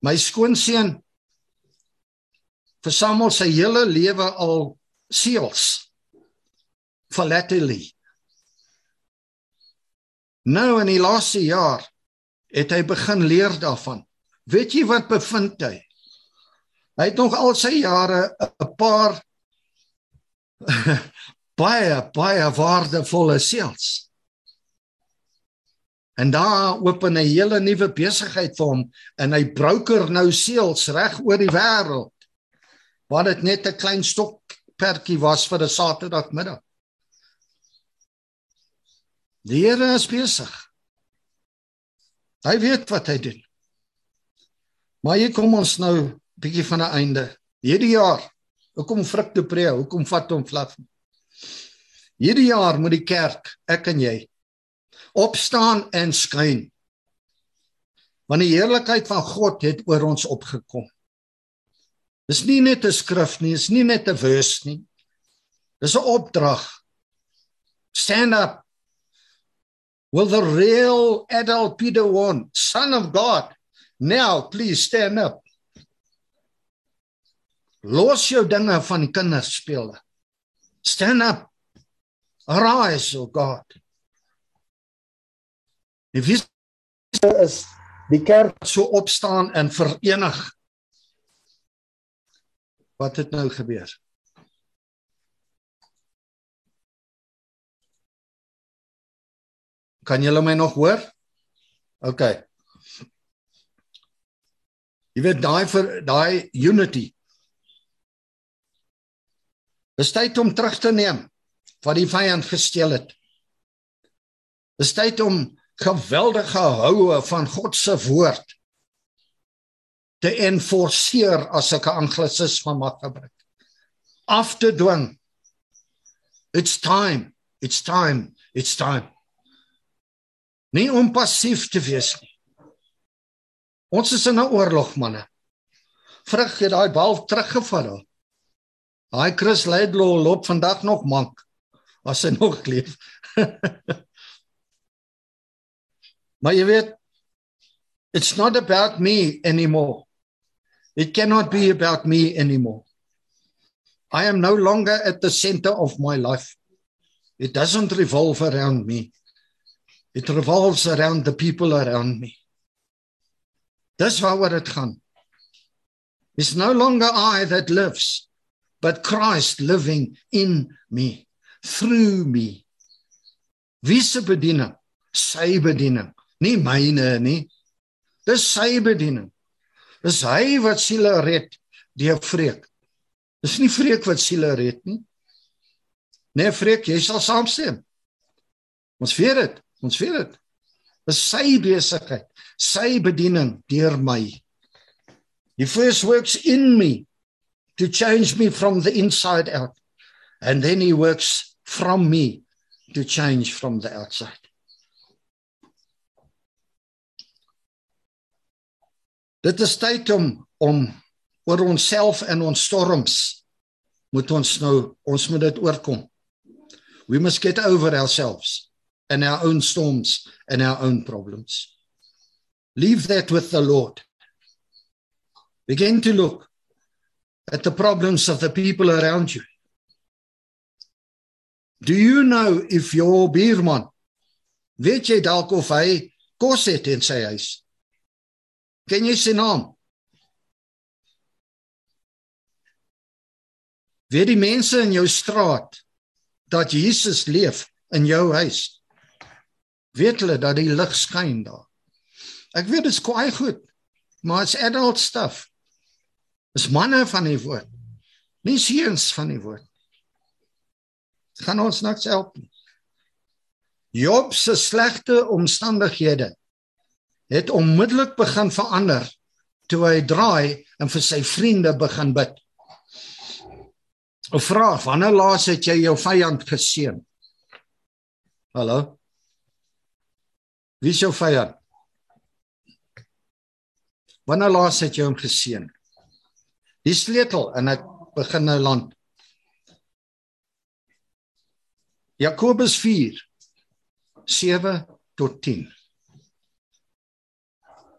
[0.03, 1.03] My skoonseun
[2.85, 4.79] versamel sy hele lewe al
[5.11, 5.91] seels
[7.09, 7.93] philately.
[10.45, 11.83] Nou in die laaste jaar
[12.53, 14.05] het hy begin leer daarvan.
[14.45, 15.84] Weet jy wat bevind hy?
[16.95, 19.19] Hy het nog al sy jare 'n paar
[21.61, 24.11] baie baie waardevolle seels.
[26.15, 31.19] En daar open 'n hele nuwe besigheid vir hom en hy broker nou seels reg
[31.21, 32.15] oor die wêreld.
[33.11, 36.61] Wat dit net 'n klein stokpertjie was vir 'n Saterdagmiddag.
[39.43, 40.53] Die Here is besig.
[42.45, 43.41] Hy weet wat hy doen.
[45.01, 47.25] Maar hier kom ons nou bietjie van 'n einde.
[47.61, 48.23] Hierdie jaar,
[48.75, 49.71] hoekom frik te pre?
[49.71, 50.77] Hoekom vat hom flaf?
[52.19, 54.29] Hierdie jaar moet die kerk, ek en jy,
[55.15, 56.71] opstaan en skyn.
[58.27, 60.87] Want die heerlikheid van God het oor ons opgekom.
[62.29, 64.83] Dis nie net 'n skrif nie, dis nie net 'n vers nie.
[65.81, 66.63] Dis 'n opdrag.
[67.93, 68.65] Stand up.
[70.11, 73.53] Will the real adult Peter one, son of God,
[73.99, 75.44] now please stand up.
[77.85, 79.99] Los jou dinge van die kinderspele.
[80.85, 81.49] Stand up.
[82.49, 83.77] Arise, O God.
[86.15, 86.49] Die visie
[87.43, 87.65] is
[88.13, 90.39] die kerk so opstaan en verenig.
[93.01, 93.91] Wat het nou gebeur?
[100.05, 101.01] Kan julle my nog hoor?
[102.05, 102.23] OK.
[105.17, 107.14] Jy weet daai vir daai unity.
[109.99, 111.25] Dis tyd om terug te neem
[111.85, 113.13] wat die vyand gesteel het.
[114.81, 115.47] Dis tyd om
[115.83, 118.55] geweldige houe van God se woord
[120.25, 123.33] te enforceer as ek 'n anglisisme mag gebruik.
[124.27, 125.21] Af te dwing.
[126.53, 127.35] It's time.
[127.61, 128.35] It's time.
[128.55, 129.13] It's time.
[130.73, 132.31] Nie om passief te wees nie.
[133.95, 135.29] Ons is in 'n oorlog manne.
[136.25, 138.07] Vrug het daai bal teruggeval.
[139.15, 141.39] Daai Chris Laidlaw loop vandag nog mank
[142.03, 142.97] as hy nog leef.
[146.43, 146.91] Maar jy weet
[148.15, 150.03] it's not about me anymore.
[150.99, 152.83] It cannot be about me anymore.
[154.11, 156.57] I am no longer at the center of my life.
[157.39, 159.13] It doesn't revolve around me.
[160.15, 162.35] It revolves around the people around me.
[163.99, 164.95] Dis waaroor dit gaan.
[166.35, 168.29] It's no longer I that lives,
[168.85, 171.27] but Christ living in me,
[171.65, 172.67] through me.
[173.81, 174.75] Wie se bediening?
[175.17, 176.11] Sy bediening
[176.45, 177.47] nie myne nie.
[178.29, 179.31] Dis sy bediening.
[180.05, 181.57] Dis hy wat siele red
[181.97, 182.67] deur vreek.
[183.41, 185.01] Dis nie vreek wat siele red nie.
[186.37, 187.81] Nee vreek, jy sal saamstem.
[189.01, 190.37] Ons weet dit, ons weet dit.
[191.09, 192.29] Dis sy besigheid,
[192.61, 194.21] sy bediening deur my.
[195.57, 197.07] He first works in me
[197.77, 199.77] to change me from the inside out
[200.41, 202.43] and then he works from me
[202.95, 204.39] to change from the outside.
[209.43, 210.87] Dit is tyd om om
[211.45, 213.17] oor onsself en ons storms
[214.17, 216.05] moet ons nou ons moet dit oorkom.
[217.09, 218.71] We must get over ourselves
[219.11, 221.75] and our own storms and our own problems.
[222.77, 224.01] Leave that with the Lord.
[225.67, 226.49] Begin to look
[227.53, 229.43] at the problems of the people around you.
[231.83, 233.89] Do you know if your buurman
[234.81, 237.49] weet jy dalk of hy kos het in sy huis?
[238.89, 239.69] Ken jy sy naam?
[244.13, 245.81] Weet die mense in jou straat
[246.53, 248.81] dat Jesus leef in jou huis?
[249.95, 251.67] Weet hulle dat die lig skyn daar?
[252.55, 253.61] Ek weet dit is kwai goed,
[254.23, 255.45] maar it's adult stuff.
[256.55, 257.69] Dis manne van die woord.
[258.47, 259.67] Nie seuns van die woord.
[261.35, 262.51] Dit gaan ons niks help nie.
[263.95, 266.33] Job se slegte omstandighede
[267.33, 269.07] het onmiddellik begin verander
[269.71, 272.35] toe hy draai en vir sy vriende begin bid.
[274.35, 276.99] 'n Vraag: Wanneer laas het jy jou vyand geseën?
[278.55, 278.99] Hallo?
[280.83, 281.55] Wie is jou vyand?
[284.27, 285.71] Wanneer laas het jy hom geseën?
[286.85, 287.85] Die sleutel en ek
[288.17, 288.91] begin nou land.
[292.21, 293.17] Jakobus 4
[294.29, 294.75] 7
[295.17, 295.65] tot 10.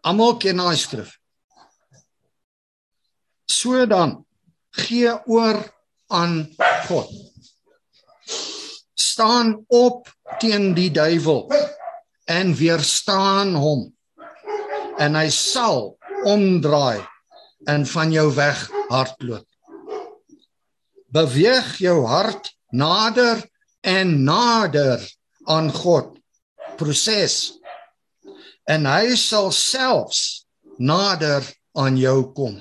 [0.06, 1.16] Almal ken daai skrif.
[3.50, 4.20] So dan
[4.86, 5.58] gee oor
[6.14, 6.38] aan
[6.86, 7.10] God.
[8.94, 10.06] Staan op
[10.38, 11.50] teen die duiwel
[12.30, 13.88] en weerstaan hom.
[15.02, 15.96] En hy sal
[16.26, 17.02] omdraai
[17.66, 19.46] en van jou weg hardloop.
[21.10, 23.42] Beweeg jou hart nader
[23.80, 25.02] en nader
[25.44, 26.14] aan God.
[26.76, 27.56] Proses.
[28.66, 30.46] En hy sal selfs
[30.78, 31.46] nader
[31.78, 32.58] aan jou kom.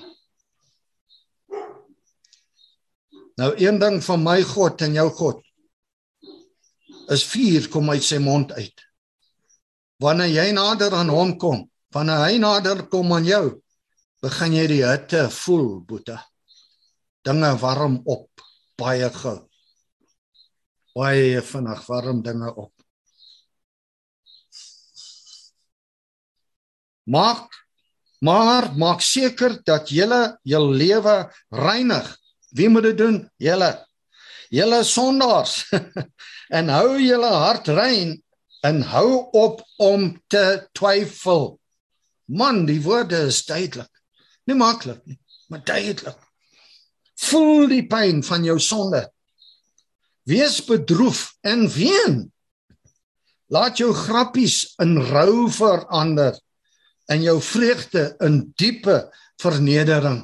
[3.36, 5.42] Nou een ding van my God en jou God
[7.14, 8.86] is vuur kom uit sy mond uit.
[10.02, 13.44] Wanneer jy nader aan hom kom, wanneer hy nader kom aan jou,
[14.26, 16.18] begin jy die hitte voel, boeta.
[17.26, 18.42] Dinge warm op
[18.80, 19.38] baie gou.
[20.96, 22.72] Baie vinnig warm dinge op.
[27.06, 27.54] Maak
[28.26, 30.08] maar maak seker dat jy
[30.42, 31.16] jou lewe
[31.54, 32.08] reinig.
[32.56, 33.18] Wie moet dit doen?
[33.38, 33.74] Julle.
[34.50, 35.66] Julle sondaars.
[36.58, 38.16] en hou julle hart rein
[38.66, 41.60] en hou op om te twyfel.
[42.26, 43.95] Man, die woorde is duidelik.
[44.46, 45.18] Nie maklik nie,
[45.50, 46.18] maar duidelik.
[47.30, 49.06] Voel die pyn van jou sonde.
[50.28, 52.18] Wees bedroef en ween.
[53.54, 56.38] Laat jou grappies in rou verander
[57.14, 58.98] en jou vreugde in diepe
[59.42, 60.24] vernedering.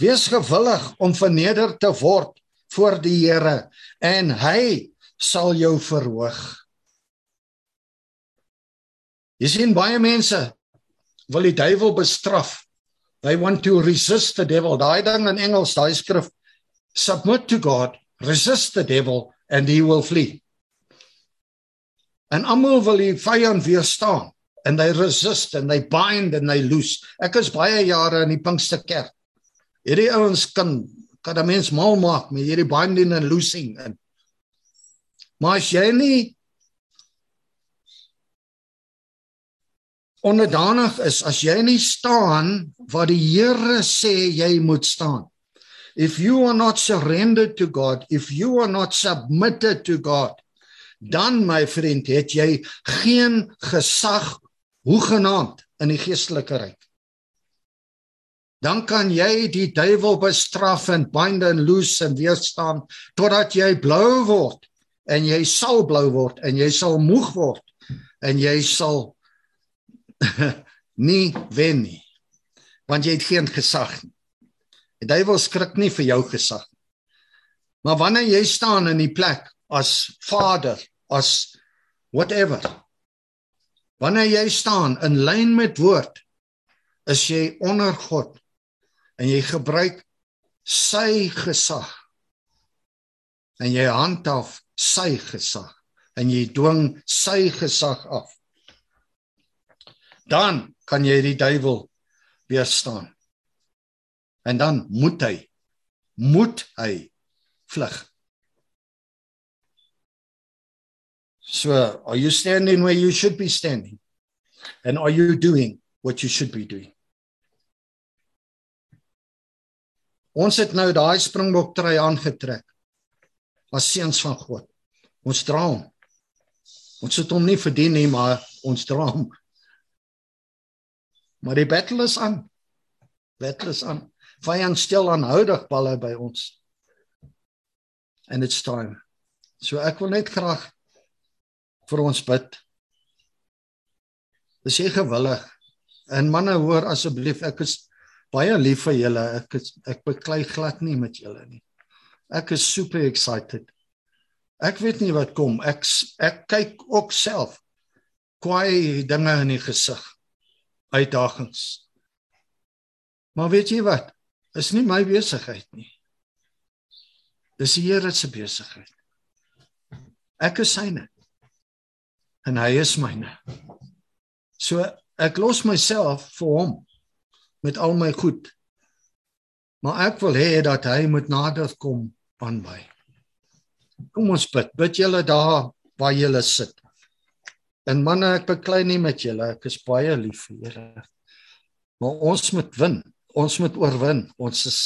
[0.00, 2.38] Wees gewillig om verneder te word
[2.74, 3.68] voor die Here
[4.02, 6.38] en hy sal jou verhoog.
[9.42, 10.40] Jy sien baie mense
[11.32, 12.62] wil die duiwel bestraf.
[13.22, 14.76] They want to resist the devil.
[14.78, 16.28] Daai ding in Engels, daai skrif
[16.94, 20.42] submit to God, resist the devil and he will flee.
[22.30, 24.30] En almal wil die vyand weerstaan
[24.64, 27.04] and they resist and they bind and they loose.
[27.22, 29.10] Ek is baie jare in die Pinksterkerk.
[29.84, 30.84] Hierdie ouens kan
[31.24, 33.98] kan 'n mens mal maak met hierdie binding and loosing en
[35.44, 36.18] Maar as jy nie
[40.24, 45.26] onderdanig is as jy nie staan waar die Here sê jy moet staan.
[45.94, 50.34] If you are not surrendered to God, if you are not submitted to God,
[50.98, 52.64] dan my vriend, het jy
[53.04, 54.40] geen gesag
[54.88, 56.80] hoegenaamd in die geestelike ryk.
[58.64, 62.80] Dan kan jy die duiwel bestraf en bind en loose en weerstaan
[63.18, 64.64] totdat jy blou word
[65.12, 67.60] en jy sal blou word en jy sal moeg word
[68.24, 69.12] en jy sal
[71.08, 72.00] nie wen nie.
[72.90, 74.12] Want jy het geen gesag nie.
[75.02, 76.80] Die duiwel skrik nie vir jou gesag nie.
[77.84, 80.80] Maar wanneer jy staan in die plek as vader,
[81.12, 81.56] as
[82.14, 82.62] whatever.
[84.00, 86.22] Wanneer jy staan in lyn met woord,
[87.10, 88.38] is jy onder God
[89.20, 90.00] en jy gebruik
[90.64, 91.90] sy gesag.
[93.60, 95.70] En jy handhaaf sy gesag
[96.18, 98.32] en jy dwing sy gesag af
[100.28, 101.84] dan kan jy die duiwel
[102.48, 103.08] weerstaan.
[104.44, 105.36] En dan moet hy
[106.14, 107.10] moet hy
[107.72, 107.94] vlug.
[111.40, 111.72] So,
[112.06, 113.98] are you standing where you should be standing?
[114.84, 116.92] And are you doing what you should be doing?
[120.34, 122.64] Ons het nou daai springbok trui aangetrek.
[123.74, 124.64] As seuns van God.
[125.26, 125.82] Ons dra hom.
[127.04, 129.28] Ons het hom nie verdien nie, maar ons dra hom
[131.44, 132.38] Maar die battle is aan.
[133.36, 134.00] Battle is aan.
[134.44, 136.46] Vyand stel aanhoudig balle by ons.
[138.32, 138.96] And it's time.
[139.60, 140.62] So ek wil net graag
[141.90, 142.56] vir ons bid.
[144.64, 145.42] Dis jy gewillig.
[146.16, 147.76] En manne hoor asseblief ek is
[148.32, 149.26] baie lief vir julle.
[149.42, 151.60] Ek is, ek beklei glad nie met julle nie.
[152.32, 153.68] Ek is super excited.
[154.64, 155.60] Ek weet nie wat kom.
[155.60, 155.84] Ek
[156.24, 157.60] ek kyk ook self
[158.40, 160.00] kwaai dinge in die gesig
[160.94, 161.62] uitdagings.
[163.34, 164.12] Maar weet jy wat?
[164.54, 165.90] Is nie my besigheid nie.
[167.58, 168.90] Dis die Here se besigheid.
[170.42, 171.08] Ek is syne.
[172.46, 173.30] En hy is myne.
[174.58, 174.84] So
[175.18, 176.74] ek los myself vir hom
[177.64, 178.50] met al my goed.
[179.84, 182.06] Maar ek wil hê dat hy moet nader kom
[182.42, 182.78] aan my.
[184.14, 184.70] Kom ons bid.
[184.78, 185.70] Bid julle daar
[186.00, 186.74] waar julle sit.
[187.90, 189.50] En manne, ek beklei nie met julle.
[189.56, 191.04] Ek is baie lief vir julle.
[192.00, 193.00] Maar ons moet wen.
[193.34, 194.26] Ons moet oorwin.
[194.38, 194.80] Ons is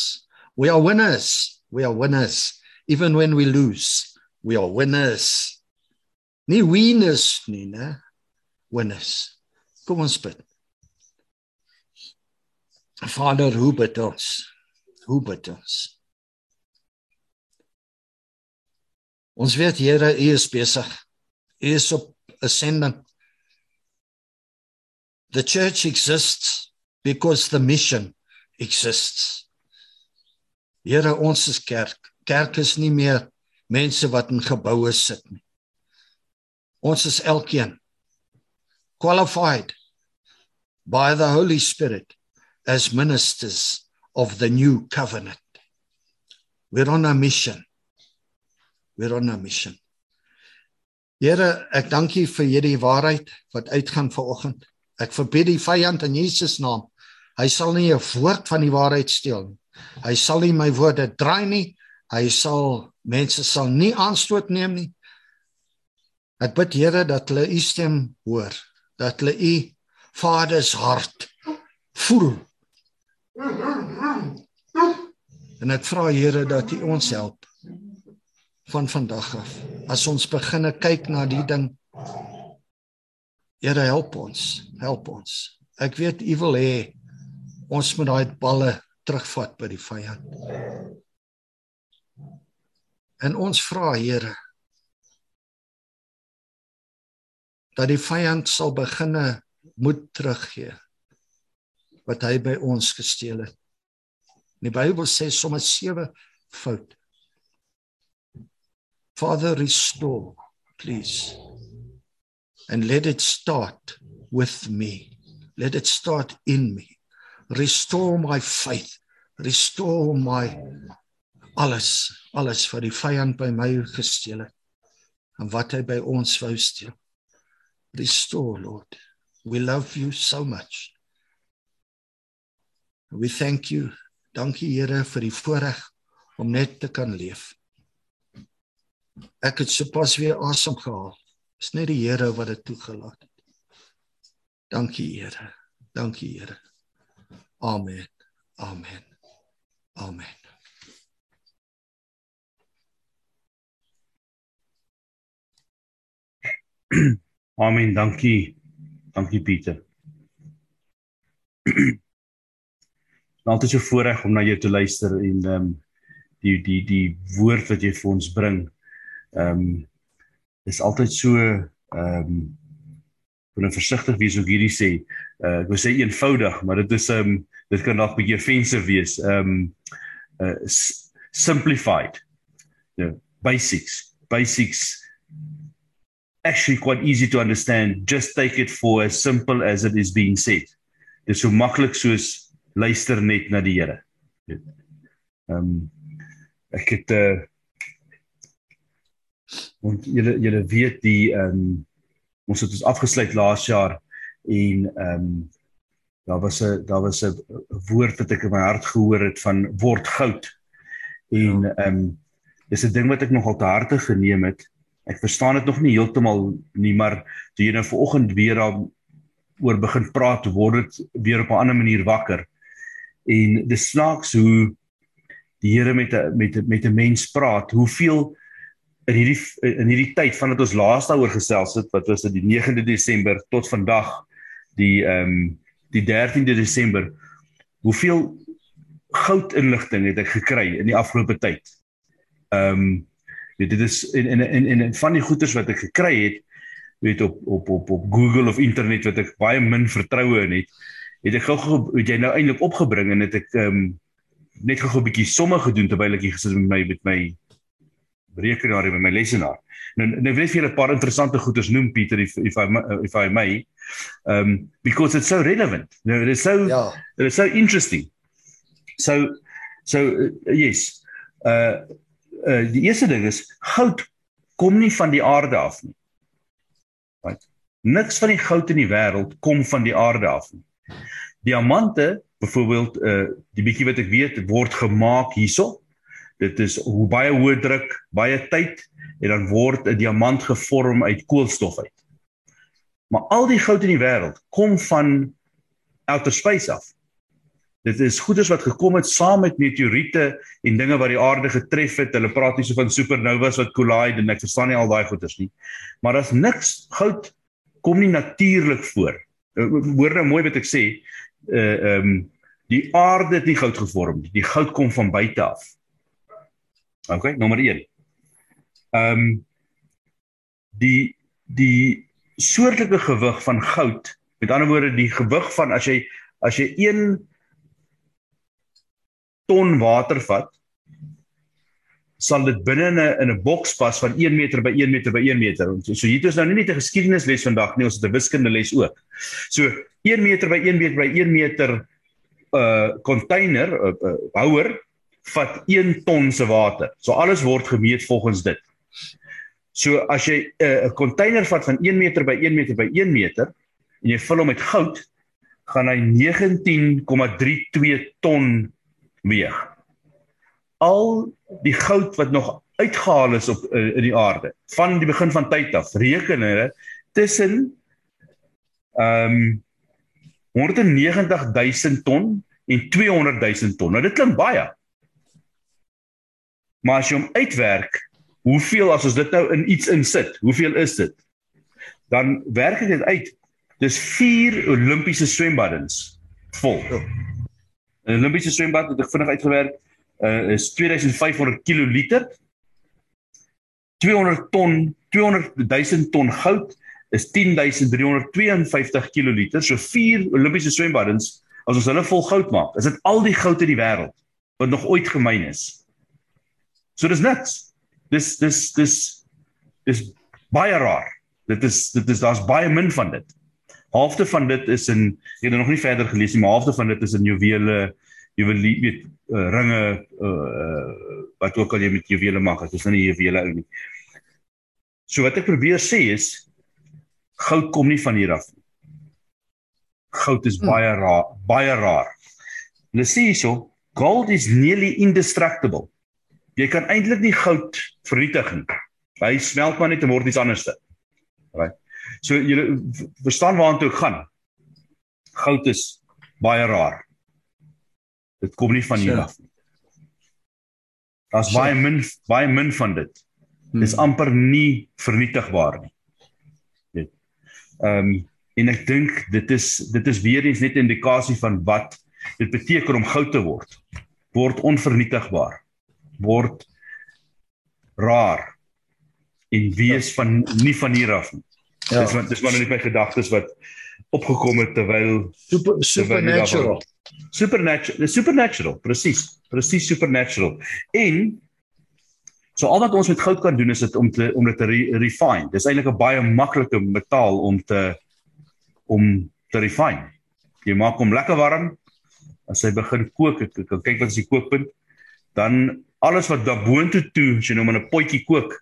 [0.58, 1.60] we are winners.
[1.70, 4.18] We are winners even when we lose.
[4.42, 5.60] We are winners.
[6.48, 8.00] Nie winners nie, né?
[8.70, 9.38] Winners.
[9.86, 10.40] Kom ons bid.
[12.98, 14.26] Vader, hoe bid ons?
[15.06, 15.76] Hoe bid ons?
[19.38, 20.88] Ons weet Here, U is besig.
[21.62, 22.08] U is op
[22.42, 23.04] 'n sending.
[25.30, 26.72] The church exists
[27.02, 28.14] because the mission
[28.58, 29.46] exists.
[30.84, 31.98] Here, ons is kerk.
[32.26, 33.30] Kerk is nie meer
[33.68, 35.42] mense wat in geboue sit nie.
[36.80, 37.78] Ons is elkeen
[38.98, 39.72] qualified
[40.86, 42.14] by the Holy Spirit
[42.66, 43.84] as ministers
[44.14, 45.38] of the new covenant.
[46.70, 47.64] We're on a mission.
[48.96, 49.78] We're on a mission.
[51.18, 54.62] Here, ek dank U vir hierdie waarheid wat uitgaan vanoggend.
[55.02, 56.86] Ek verbied die vyand in Jesus naam.
[57.38, 59.58] Hy sal nie 'n woord van die waarheid steel nie.
[60.04, 61.76] Hy sal nie my woorde draai nie.
[62.10, 64.92] Hy sal mense sal nie aanstoot neem nie.
[66.40, 68.54] Ek bid Here dat hulle U stem hoor,
[68.98, 69.74] dat hulle U
[70.14, 71.28] Vader se hart
[71.94, 72.38] voel.
[75.60, 77.37] En ek vra Here dat U ons help
[78.68, 79.52] van vandag af.
[79.88, 81.72] As ons beginne kyk na die ding
[83.58, 84.40] Here help ons,
[84.78, 85.32] help ons.
[85.82, 86.74] Ek weet U wil hê
[87.74, 88.68] ons moet daai balle
[89.02, 90.22] terugvat by die vyand.
[93.18, 94.30] En ons vra Here
[97.78, 99.40] dat die vyand sal beginne
[99.78, 100.74] moet teruggee
[102.06, 103.58] wat hy by ons gesteel het.
[104.62, 106.08] Die Bybel sê sommer sewe
[106.50, 106.97] fout.
[109.18, 110.36] Father restore
[110.78, 111.36] please
[112.68, 113.98] and let it start
[114.30, 115.10] with me.
[115.56, 116.98] Let it start in me.
[117.50, 118.96] Restore my faith.
[119.40, 120.56] Restore my
[121.56, 124.54] alles, alles wat die vyand by my gesteel het
[125.42, 126.94] en wat hy by ons wou steel.
[127.98, 129.02] Restore, Lord.
[129.42, 130.92] We love you so much.
[133.10, 133.90] We thank you.
[134.30, 135.82] Dankie Here vir die voorreg
[136.38, 137.57] om net te kan leef.
[139.44, 141.14] Ek het sopas weer asem gehaal.
[141.58, 143.30] Dis net die Here wat dit toegelaat het.
[144.70, 145.52] Dankie Here.
[145.94, 146.58] Dankie Here.
[147.58, 148.06] Amen.
[148.56, 149.04] Amen.
[149.94, 150.36] Amen.
[157.56, 157.94] Amen.
[157.94, 158.56] Dankie.
[159.12, 159.82] Dankie Pieter.
[163.48, 165.68] Altyd so voorreg om na jou te luister en ehm um,
[166.44, 168.58] die die die woord wat jy vir ons bring.
[169.36, 169.86] Ehm um,
[170.68, 171.68] is altyd so ehm
[171.98, 172.58] um,
[173.58, 174.90] moet versigtig wees hoe hierdie sê.
[175.42, 177.38] Uh, ek wil sê eenvoudig, maar dit is ehm um,
[177.72, 179.18] dit kan dalk 'n bietjie offensive wees.
[179.18, 179.74] Ehm um,
[180.40, 180.56] uh,
[181.32, 182.22] simplified.
[182.96, 184.14] Yeah, basics.
[184.28, 184.98] Basics
[186.44, 188.06] actually quite easy to understand.
[188.06, 190.64] Just take it for as simple as it is being said.
[191.26, 194.02] Dit is so maklik soos luister net na die Here.
[194.48, 194.60] Ehm
[195.48, 195.90] um,
[196.72, 197.36] ek het uh
[199.84, 201.86] want julle julle weet die ehm um,
[202.48, 203.98] ons het ons afgesluit laas jaar
[204.48, 205.48] en ehm um,
[206.28, 207.34] daar was 'n daar was 'n
[207.88, 210.58] woord wat ek in my hart gehoor het van word goud.
[211.30, 211.74] En ja.
[211.74, 212.18] ehm um,
[212.68, 214.70] dis 'n ding wat ek nogal te harte geneem het.
[215.04, 217.24] Ek verstaan dit nog nie heeltemal nie, maar
[217.54, 218.76] toe jy nou vanoggend weer daar
[219.60, 222.46] oor begin praat, word dit weer op 'n ander manier wakker.
[223.24, 224.74] En dis snaaks hoe
[225.60, 228.36] die Here met 'n met 'n met 'n mens praat, hoeveel
[229.08, 232.58] in hierdie in hierdie tyd vandat ons laas daaroor gesels het wat was dit die
[232.58, 234.10] 9de Desember tot vandag
[234.80, 235.40] die ehm um,
[235.88, 237.06] die 13de Desember
[237.80, 238.26] hoeveel
[239.16, 241.62] goud inligting het ek gekry in die afgelope tyd.
[242.52, 242.90] Ehm um,
[243.58, 246.36] weet dit is en en en en van die goeders wat ek gekry het
[247.02, 250.76] weet op op op op Google of internet wat ek baie min vertroue in het
[251.26, 253.82] het ek gou het jy nou eintlik opgebring en het ek ehm um,
[254.68, 257.18] net gou 'n bietjie somme gedoen terwyl ek hier gesit met my met my
[258.42, 259.58] rekenaar en my lesenaar.
[259.98, 262.66] Nou nou wil ek vir julle 'n paar interessante goeders noem Pieter if if I
[263.02, 263.66] if I may.
[264.24, 265.88] Um because it's so relevant.
[266.04, 266.92] Nou it is so ja.
[267.18, 268.10] it is so interesting.
[268.98, 269.34] So
[269.84, 271.02] so uh, yes.
[271.44, 271.82] Uh
[272.46, 273.42] uh die eerste ding is
[273.74, 274.04] goud
[274.56, 275.94] kom nie van die aarde af nie.
[277.26, 277.42] Right?
[277.82, 280.62] Niks van die goud in die wêreld kom van die aarde af nie.
[281.46, 285.80] Diamante, byvoorbeeld uh die bietjie wat ek weet word gemaak hierso.
[286.38, 288.82] Dit is hoe baie hoë druk, baie tyd
[289.20, 291.94] en dan word 'n diamant gevorm uit koolstof uit.
[293.10, 295.34] Maar al die goud in die wêreld kom van
[296.04, 296.84] outer space af.
[297.86, 300.36] Dit is goeders wat gekom het saam met meteoriete
[300.66, 302.12] en dinge wat die aarde getref het.
[302.12, 305.38] Hulle praat hier so van supernovas wat collide en ek verstaan nie al daai goeders
[305.38, 305.50] nie.
[306.04, 307.30] Maar daar's niks goud
[307.86, 309.14] kom nie natuurlik voor.
[309.56, 310.84] Eh, hoor nou mooi wat ek sê.
[311.48, 312.18] Uh ehm um,
[312.68, 314.30] die aarde het nie goud gevorm nie.
[314.34, 315.62] Die goud kom van buite af.
[317.08, 317.84] OK, nommer 1.
[318.96, 319.46] Ehm um,
[320.78, 321.16] die
[321.58, 322.06] die
[322.38, 326.02] soortelike gewig van goud, met ander woorde die gewig van as jy
[326.44, 327.16] as jy 1
[329.48, 330.52] ton water vat,
[332.18, 335.12] sal dit binne in 'n in 'n boks pas van 1 meter by 1 meter
[335.12, 335.66] by 1 meter.
[335.82, 338.74] So, so hier ons nou nie net 'n geskiedenisles vandag nie, ons het 'n wiskundeles
[338.74, 338.94] ook.
[339.50, 339.70] So
[340.02, 341.88] 1 meter by 1 meter by 1 meter
[342.52, 344.80] uh container uh, uh houer
[345.34, 346.94] vat 1 ton se water.
[346.98, 348.58] So alles word gemeet volgens dit.
[349.72, 353.12] So as jy 'n uh, container vat van 1 meter by 1 meter by 1
[353.12, 353.54] meter
[354.02, 355.10] en jy vul hom met goud,
[355.68, 358.72] gaan hy 19,32 ton
[359.22, 359.68] weeg.
[360.78, 365.30] Al die goud wat nog uitgehaal is op uh, in die aarde van die begin
[365.34, 366.74] van tyd af, reken hulle
[367.12, 367.78] tussen
[368.98, 369.62] ehm um,
[370.58, 373.92] 190 000 ton en 200 000 ton.
[373.94, 374.64] Nou dit klink baie.
[376.86, 377.98] Maar as jy hom uitwerk,
[378.46, 381.14] hoeveel as ons dit nou in iets insit, hoeveel is dit?
[382.12, 383.32] Dan werk dit uit.
[383.82, 386.18] Dis 4 Olimpiese swembaddens
[386.60, 386.80] vol.
[388.08, 389.74] 'n Olimpiese swembad wat ek vinnig uitgewerk
[390.24, 392.28] uh, is 2500 kiloliter.
[394.02, 396.72] 200 ton, 200 000 ton goud
[397.10, 399.62] is 10352 kiloliter.
[399.62, 403.60] So 4 Olimpiese swembaddens as ons hulle vol goud maak, is dit al die goud
[403.60, 404.14] in die wêreld
[404.58, 405.77] wat nog ooit gemyn is.
[406.98, 407.58] So dis niks.
[408.10, 408.94] Dis dis dis
[409.86, 410.02] dis
[410.54, 411.06] baie rar.
[411.48, 413.36] Dit is dit is daar's baie min van dit.
[413.94, 416.90] Halfte van dit is in ek het nog nie verder gelees nie, maar halfte van
[416.92, 417.78] dit is in juwele,
[418.36, 418.98] juwelie weet
[419.32, 419.80] uh, ringe
[420.20, 420.90] uh,
[421.40, 423.64] wat ook al jy met juwele maak, dit is nou nie juwele ou nie.
[425.08, 426.28] So wat ek probeer sê is
[427.48, 428.64] goud kom nie van hier af nie.
[430.18, 430.68] Goud is hmm.
[430.68, 432.10] baie raar, baie raar.
[432.92, 435.86] Hulle sê hierso, gold is nearly indestructible.
[436.58, 437.78] Jy kan eintlik nie goud
[438.08, 438.78] vernietig nie.
[439.22, 440.74] Hy smelt maar net en word iets anderste.
[441.54, 441.76] Right.
[442.22, 442.80] So julle
[443.22, 444.24] verstaan waartoe gaan.
[445.38, 446.00] Goud is
[446.42, 447.04] baie rar.
[448.42, 449.46] Dit kom nie van hier af nie.
[451.34, 452.00] Daar's baie min
[452.30, 453.22] baie min van dit.
[453.70, 453.82] Hmm.
[453.84, 455.94] Dis amper nie vernietigbaar nie.
[456.96, 457.12] Dit.
[457.84, 458.18] Ehm um,
[458.58, 461.94] en ek dink dit is dit is weer eens net 'n indikasie van wat
[462.38, 463.78] dit beteken om goud te word.
[464.34, 465.62] Word onvernietigbaar.
[466.18, 466.66] Word
[467.98, 468.44] rar
[469.54, 471.42] en wees van nie van hier af nie.
[471.88, 472.04] Ja.
[472.04, 473.48] Dis wat dis maar net my gedagtes wat
[474.14, 476.80] opgekom het terwyl super supernatural.
[477.34, 479.24] Supernatural, supernatural, presies.
[479.48, 480.58] Presies supernatural.
[480.96, 481.38] En
[482.58, 484.68] so al wat ons met goud kan doen is dit om te om dit te
[484.68, 485.48] re refine.
[485.52, 487.96] Dis eintlik 'n baie maklike metaal om te
[488.86, 490.12] om te refine.
[490.64, 491.76] Jy maak hom lekker warm.
[492.48, 494.68] As hy begin kook, ek kan kyk wat is die kookpunt.
[495.36, 498.54] Dan alles wat daarboontoe toe, as jy nou maar 'n potjie kook,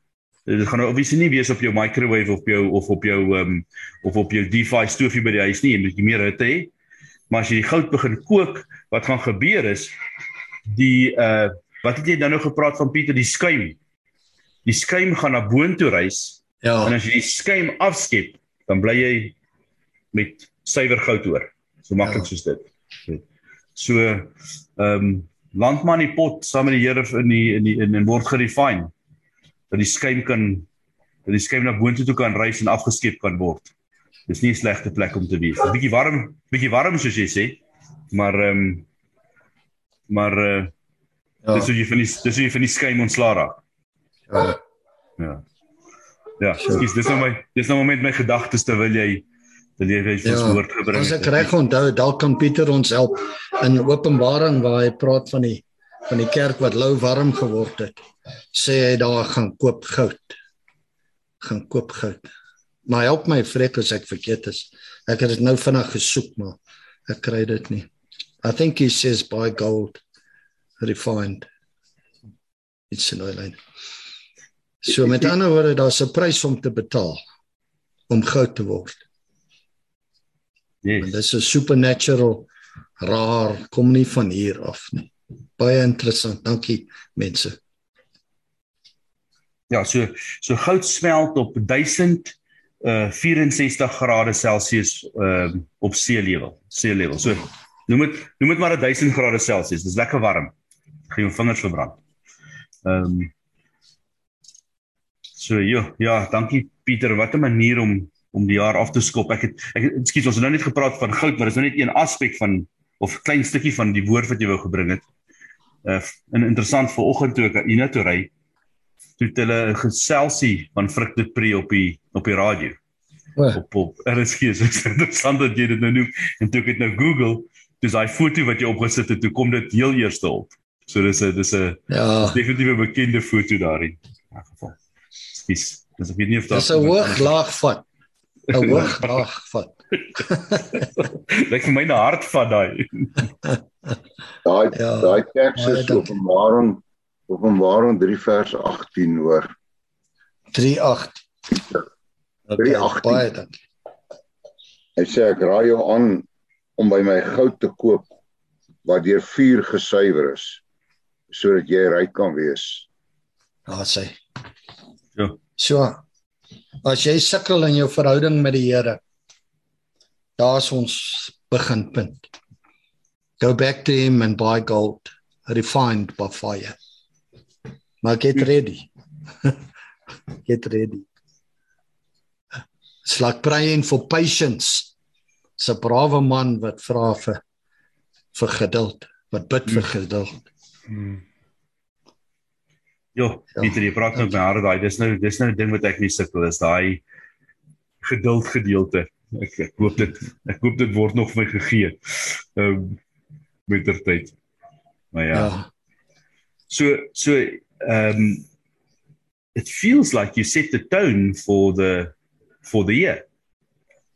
[0.47, 3.51] dit gaan nou obviously nie wees op jou microwave of jou of op jou ehm
[3.51, 3.65] um,
[4.03, 6.59] of op jou device stoofie by die huis nie, jy moet meer hitte hê.
[7.29, 8.63] Maar as jy die goud begin kook,
[8.95, 9.91] wat gaan gebeur is
[10.77, 11.51] die uh
[11.85, 13.69] wat het jy dan nou gepraat van Pieter, die skuim.
[14.67, 16.43] Die skuim gaan na boontoe reis.
[16.65, 16.81] Ja.
[16.87, 18.33] En as jy die skuim afskep,
[18.67, 19.13] dan bly jy
[20.17, 21.45] met suiwer goud oor.
[21.87, 22.31] So maklik ja.
[22.33, 23.23] soos dit.
[23.77, 24.27] So ehm
[24.81, 25.15] um,
[25.57, 28.91] landman die pot saam met die Here in die in die in, in word gerefine
[29.73, 30.49] dat die skuim kan
[31.27, 33.73] dat die skuim na boontoe toe kan reis en afgeskep kan word.
[34.27, 35.59] Dis nie 'n slegte plek om te wees.
[35.59, 37.45] 'n Bietjie warm, bietjie warm soos jy sê,
[38.13, 38.87] maar ehm um,
[40.07, 40.67] maar uh,
[41.43, 41.55] ja.
[41.55, 43.57] dis hoe jy van die dis hoe jy van die skuim ontslaa raak.
[44.31, 44.61] Ja.
[45.19, 45.35] Ja.
[46.39, 49.25] Ja, skus, dis nou my dis nou moment my gedagtes terwyl jy
[49.79, 51.07] dat jy vir ons ja, woord gebring het.
[51.07, 53.19] As ek reg onthou, dalk kan Pieter ons help
[53.63, 55.63] in Openbaring waar hy praat van die
[56.07, 58.01] van die kerk wat lou warm geword het
[58.55, 60.37] sê hy daar gaan koop goud.
[61.47, 62.21] gaan koop goud.
[62.91, 64.67] Maar help my vrek as ek verkeerd is.
[65.07, 66.57] Ek het dit nou vinnig gesoek maar
[67.13, 67.85] ek kry dit nie.
[68.43, 70.01] I think he says buy gold
[70.83, 71.47] refined.
[72.91, 73.55] It's in oil.
[74.83, 77.17] So met ander woorde, daar's 'n prys om te betaal
[78.09, 78.97] om goud te word.
[80.81, 81.05] Yes.
[81.05, 82.47] En dis 'n supernatural
[82.95, 85.13] raar kom nie van hier af nie.
[85.57, 86.45] Baie interessant.
[86.45, 87.61] Dankie mense.
[89.69, 90.07] Ja, so
[90.41, 92.41] so goud smelt op 1000
[92.81, 97.19] uh 64 grade Celsius uh op see level, see level.
[97.19, 97.35] So
[97.87, 99.83] noem dit noem dit maar 1000 grade Celsius.
[99.83, 100.53] Dis lekker warm.
[101.09, 101.93] Gaan jou vingers verbrand.
[102.85, 103.35] Ehm um,
[105.47, 107.15] So ja, ja, dankie Pieter.
[107.17, 109.33] Wat 'n manier om om die jaar af te skop.
[109.35, 111.79] Ek het ek ekskuus, ons het nou net gepraat van goud, maar dis nou net
[111.81, 112.61] een aspek van
[113.05, 115.05] of klein stukkie van die woord wat jy wou gebring het.
[115.87, 116.01] Uh
[116.35, 118.19] en interessant vanoggend toe ek Ina toe ry,
[119.17, 122.73] toe het hulle 'n geselsie van Frikte Pre op die op die radio.
[123.37, 124.55] O, Op op RSG.
[124.57, 126.09] So dit is interessant dat jy dit nou noem
[126.41, 127.45] en toe ek dit nou Google,
[127.85, 130.53] dis daai foto wat jy opgesit het, toe kom dit heel eerste op.
[130.87, 132.33] So dis 'n dis 'n ja.
[132.33, 133.99] definitief 'n bekende foto daarin.
[134.33, 134.75] In geval.
[135.47, 137.85] Dis dis ek weet nie of Dis 'n hoog laag vat.
[138.47, 139.73] 'n Hoog laag vat.
[141.51, 142.71] Lyk vir my na hart van daai.
[144.47, 145.97] Daai Ja, daai teks is dankie.
[146.03, 146.73] Openbaring
[147.31, 149.47] Openbaring 3 vers 18 hoor.
[150.55, 151.13] 38.
[152.47, 153.03] Okay, 318.
[153.03, 153.65] baie dankie.
[154.97, 156.09] Hy sê ek raai jou aan
[156.81, 158.07] om by my goud te koop
[158.87, 160.47] wat deur vuur gesuiwer is
[161.35, 162.87] sodat jy ryk kan wees.
[163.67, 164.07] Daar sê.
[165.19, 165.33] Ja.
[165.59, 166.06] So.
[166.87, 169.01] As jy sukkel in jou verhouding met die Here,
[170.39, 170.95] daar's ons
[171.51, 172.29] beginpunt.
[173.43, 175.11] Go back to him and buy gold
[175.49, 176.77] refined by fire.
[178.03, 178.91] Maar get ready.
[180.49, 181.03] get ready.
[183.21, 184.95] Like praying for patience.
[185.57, 187.43] 'n brawe man wat vra vir
[188.39, 190.51] vir geduld, wat bid vir geduld.
[190.87, 191.26] Ja,
[193.17, 193.31] Ja.
[193.57, 194.81] Pieter, jy praat nou met my hart daai.
[194.83, 197.03] Dis nou dis nou 'n ding wat ek nie sukkel is daai
[198.05, 199.07] geduld gedeelte.
[199.43, 200.19] Ek ek hoop dit
[200.53, 201.89] ek hoop dit word nog vir my gegee.
[202.57, 202.99] Ehm um,
[203.67, 204.35] met ter tyd.
[205.11, 205.39] Maar ja.
[205.39, 205.47] Ja.
[205.47, 205.73] ja.
[206.69, 208.45] So so ehm um,
[209.55, 212.13] it feels like you set the tone for the
[212.61, 213.25] for the year.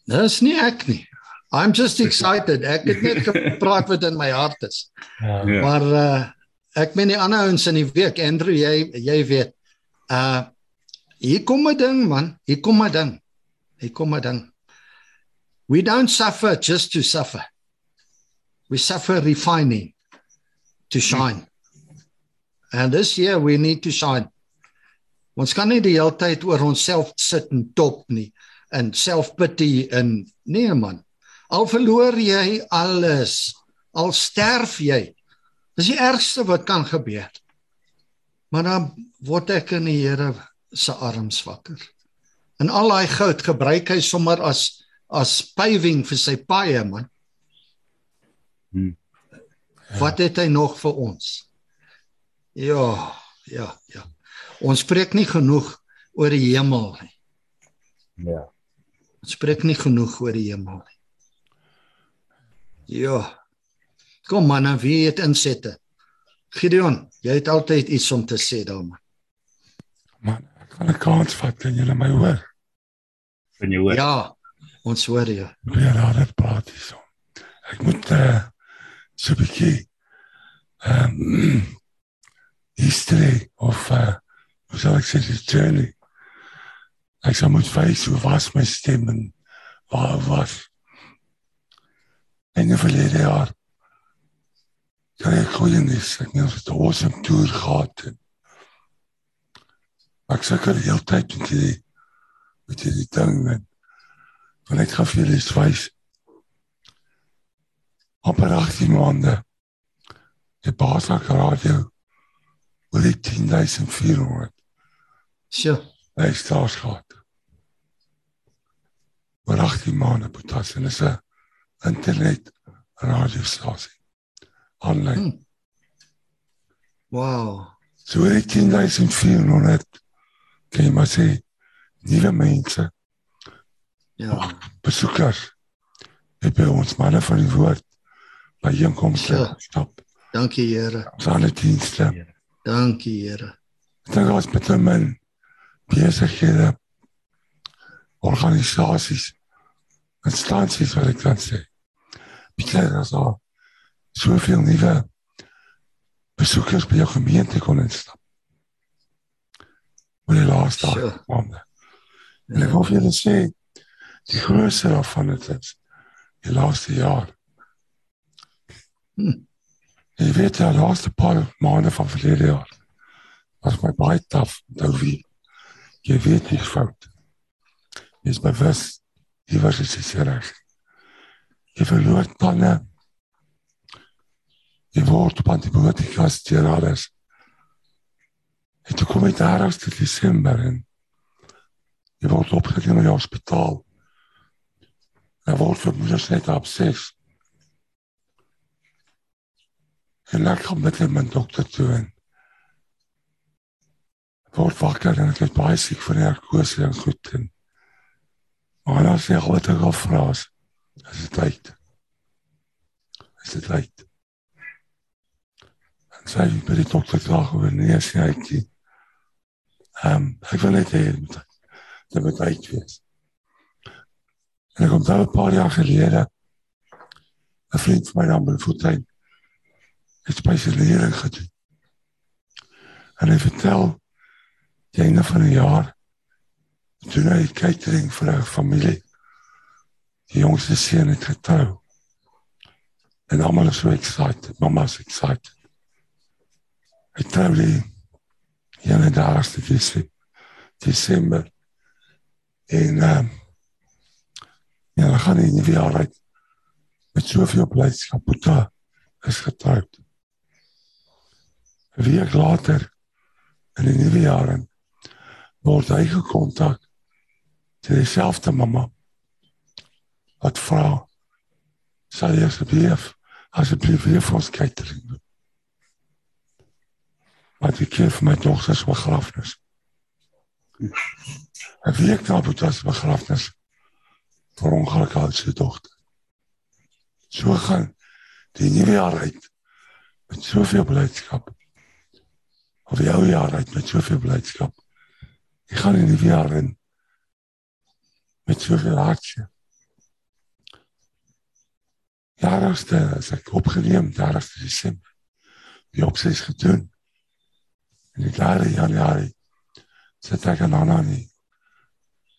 [0.04, 1.06] Dis nie ek nie.
[1.52, 2.62] I'm just excited.
[2.62, 4.90] Ek het net gepraat wat in my hart is.
[5.18, 5.42] Ja.
[5.64, 6.20] Maar uh
[6.76, 9.54] ek meen die ander ouens in die week, Andrew, jy jy weet.
[10.10, 10.46] Uh
[11.20, 13.20] hier kom 'n ding man, hier kom 'n ding.
[13.80, 14.52] Hier kom 'n ding.
[15.68, 17.44] We don't suffer just to suffer.
[18.68, 19.94] We suffer refining
[20.90, 21.46] to shine.
[22.72, 24.30] And this year we need to shine.
[25.36, 28.32] Ons kan nie die hele tyd oor onsself sit en top nie
[28.70, 31.00] en self-pity en nee man.
[31.50, 33.54] Al verloor jy alles,
[33.94, 35.14] al sterf jy.
[35.80, 37.30] Dis die ergste wat kan gebeur.
[38.52, 38.88] Maar dan
[39.24, 40.34] word ek in die Here
[40.76, 41.80] se arms wakker.
[42.60, 47.08] En al daai goud gebruik hy sommer as as paving vir sy paaie man.
[48.70, 48.92] Hmm.
[49.98, 51.32] Wat het hy nog vir ons?
[52.52, 53.16] Ja,
[53.48, 54.04] ja, ja.
[54.60, 55.72] Ons spreek nie genoeg
[56.12, 57.12] oor die hemel nie.
[58.28, 58.44] Ja.
[59.24, 60.98] Ons spreek nie genoeg oor die hemel nie.
[63.00, 63.39] Ja.
[64.28, 65.78] Kom man, nou wie het insette?
[66.58, 68.98] Gideon, jy het altyd iets om te sê daar man.
[70.20, 72.40] Man, ek gaan 'n kans vat, kan julle my hoor?
[73.58, 73.94] Kan jy hoor?
[73.94, 74.36] Ja,
[74.82, 75.48] ons hoor jou.
[75.62, 76.98] Weer daar het praat hierso.
[77.72, 78.42] Ek moet eh uh,
[79.14, 79.88] so 'n bietjie
[80.78, 81.62] ehm um,
[82.84, 84.14] history of eh uh,
[84.70, 85.94] hoe sou ek sê die journey.
[87.20, 89.34] Ek sou moet wys hoe was my stem en
[89.90, 90.70] waar was.
[92.52, 93.52] En die verlede jaar
[95.20, 97.96] kan ek goeie nuus, ek het 'n awesome tour gehad.
[100.32, 101.84] Ek sukkel die hele tyd met die
[102.66, 103.66] met die ding en
[104.64, 105.90] van ek gaan vir julle iets wys.
[108.20, 109.44] Op 18 maande
[110.64, 111.90] die Basak radio
[112.90, 114.52] oor die 10400
[115.48, 115.82] So,
[116.14, 117.24] luisteraars gehad.
[119.44, 121.18] Oor 18 maande potas en is 'n
[121.84, 122.52] internet
[122.94, 123.99] radiostasie
[124.80, 125.18] aanlyn.
[125.18, 125.38] Hmm.
[127.10, 127.66] wow.
[128.04, 129.84] So oor die 10400
[130.70, 131.26] kan jy maar sê
[132.08, 132.88] nuwe mense
[134.20, 134.36] Ja.
[134.84, 135.46] besoekers
[136.44, 137.84] het by ons manne van die woord
[138.62, 139.54] by inkomste Ja.
[139.58, 140.00] stap.
[140.32, 141.10] Dankie Here.
[141.14, 142.10] Ons alle dienste.
[142.64, 143.56] Dankie Here.
[144.06, 145.18] Ek dink ons met 'n min
[145.88, 146.76] besighede
[148.20, 149.32] organisasies
[150.26, 151.64] instansies wat ek kan sê.
[152.56, 153.40] Because as al
[154.12, 154.94] soveel nuwe
[156.40, 158.18] besoekers by jou gemeente kon instap.
[160.24, 161.22] Maar die laaste Sure.
[161.26, 161.64] maande.
[162.48, 163.36] En ek wil vir julle sê
[164.30, 165.76] die grootste daarvan het is
[166.40, 167.28] die laaste jaar.
[169.14, 169.40] Hm.
[170.20, 172.70] Jy weet die laaste paar maande van verlede jaar
[173.60, 174.60] was my baie taaf.
[174.66, 175.24] Nou wie
[176.02, 177.08] jy weet jy is fout.
[178.24, 179.00] Jy is bewus
[179.50, 180.46] jy was iets reg.
[181.74, 182.78] Jy verloor tande.
[184.96, 187.06] Jy word op antibiotika steroides.
[188.90, 190.80] En toe kom ek daar aus tot Desember en
[192.20, 193.80] jy word opgeneem in die hospitaal.
[195.46, 197.06] En word vir moeders net op 6.
[200.34, 202.10] En ek kom met my dokter toe en
[204.58, 207.50] word wakker en ek is baie siek van narkose en goed en
[208.90, 210.40] maar sê ek wat ek al vra is,
[211.06, 211.68] dit tyd.
[213.44, 214.09] Is dit tyd?
[216.20, 218.64] En sê ek by die dokter klaar oor nee, sê hy nie.
[220.04, 223.00] Ehm, ek wil net hê dit moet tyd wees.
[224.76, 226.26] En ek onthou 'n paar jaar gelede
[227.74, 229.06] 'n vriend van my naam Bloemfontein
[230.22, 231.50] het spesialisering gedoen.
[233.20, 234.00] En hy vertel
[234.90, 235.96] die einde van die jaar
[237.10, 238.98] toen hy catering vir 'n familie
[240.32, 241.80] die jongste seun het getrou.
[243.26, 245.59] En almal is so excited, mama's excited.
[247.20, 247.82] Hy trou die
[248.88, 250.08] 31ste Dese-
[250.80, 251.44] Desember
[252.72, 253.28] en ehm
[254.96, 256.16] ja, dan gaan in die jaar uit
[257.12, 258.24] met soveel blydskap.
[258.24, 258.72] Boeta
[259.28, 260.00] is getroud.
[261.96, 262.88] 'n Week later
[263.76, 264.56] in die nuwe jaar
[265.60, 266.80] word hy gekontak
[267.84, 268.88] deur dieselfde mamma
[270.40, 271.06] wat vra
[272.08, 273.12] sal jy asseblief
[273.50, 275.20] asseblief vir ons catering doen.
[277.60, 279.56] Wat ek keer vir my dogter se begrafnis.
[280.80, 283.50] 'n Week na Boeta se begrafnis
[284.60, 285.92] vir ongeluk aan sy dogter.
[287.28, 287.94] So gaan
[288.58, 289.50] die nuwe jaar uit
[290.30, 291.50] met soveel blydskap.
[292.90, 294.74] Of die ou jaar uit met soveel blydskap.
[295.70, 296.74] Ek gaan in die jaar in
[298.48, 299.44] met soveel hartjie.
[302.40, 305.12] Jaarste as ek opgeneem daar is Desember.
[305.94, 306.88] Die opsie is gedoen.
[308.20, 309.30] En die jare Januarie
[310.20, 311.22] sit ek aan aan nie.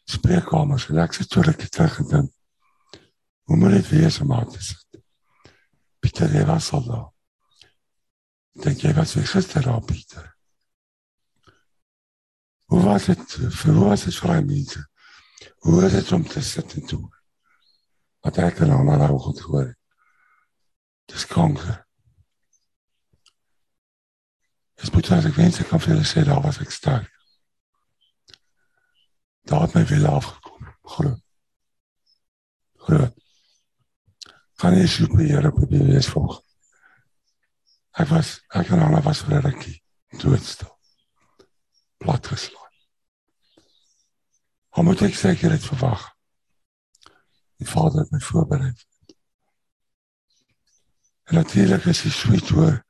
[0.05, 2.29] Spreekkamers en ek sit toe ek terug gedink.
[3.49, 5.01] Hoe moet dit wees om aan te sit?
[5.97, 7.09] Pieter jy was al daar.
[8.61, 10.29] Dink jy was weer gister daar Pieter?
[12.69, 14.85] Hoe was het vir hoe was het vir die mense?
[15.65, 17.05] Hoe was het om te sit en toe?
[18.21, 19.79] Wat ek er nou maar nou goed gehoor het.
[21.09, 21.87] Dis kanker.
[24.81, 27.09] Dis moet as ek wens ek kan vir julle sê daar was ek sterk.
[29.49, 30.69] Daar het my wil afgekom.
[30.95, 31.19] Groot.
[32.87, 33.13] Groot.
[34.61, 36.41] Gaan jy soek by Here op die wees volg.
[38.01, 39.77] Ek was ek en Anna was vir 'n rukkie
[40.17, 40.73] doodstil.
[42.01, 42.73] Plat geslaan.
[44.73, 46.09] Hoe moet ek seker dit verwag?
[47.57, 48.73] Die Vader het my voorberei.
[51.29, 52.85] En natuurlik is die sweet hoor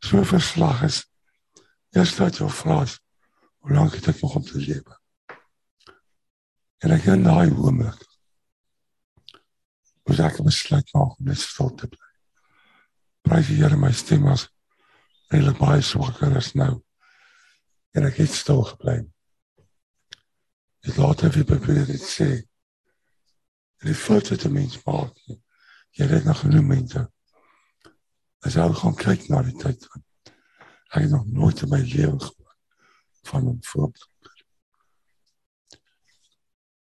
[0.00, 1.04] so verslag is.
[1.96, 2.98] Eers dat jou vra is,
[3.64, 4.98] hoe lank het ek nog om te lewe?
[6.84, 8.02] En ek in daai oomblik
[10.04, 12.10] moes ek besluit maak om net stil te bly.
[13.26, 14.44] Prys die Here my stem was
[15.32, 16.74] regtig baie swakker as nou.
[17.96, 18.98] En ek het stil gebly.
[21.00, 22.28] Laat hy weer probeer dit sê.
[23.80, 25.16] En die fout wat 'n mens maak.
[25.96, 27.08] Jy het nog genoem mense.
[28.44, 30.05] As jy gaan kyk na die tyd van
[30.88, 32.56] ek het nog nooit in my lewe gehoor
[33.22, 34.10] van 'n voorbeeld.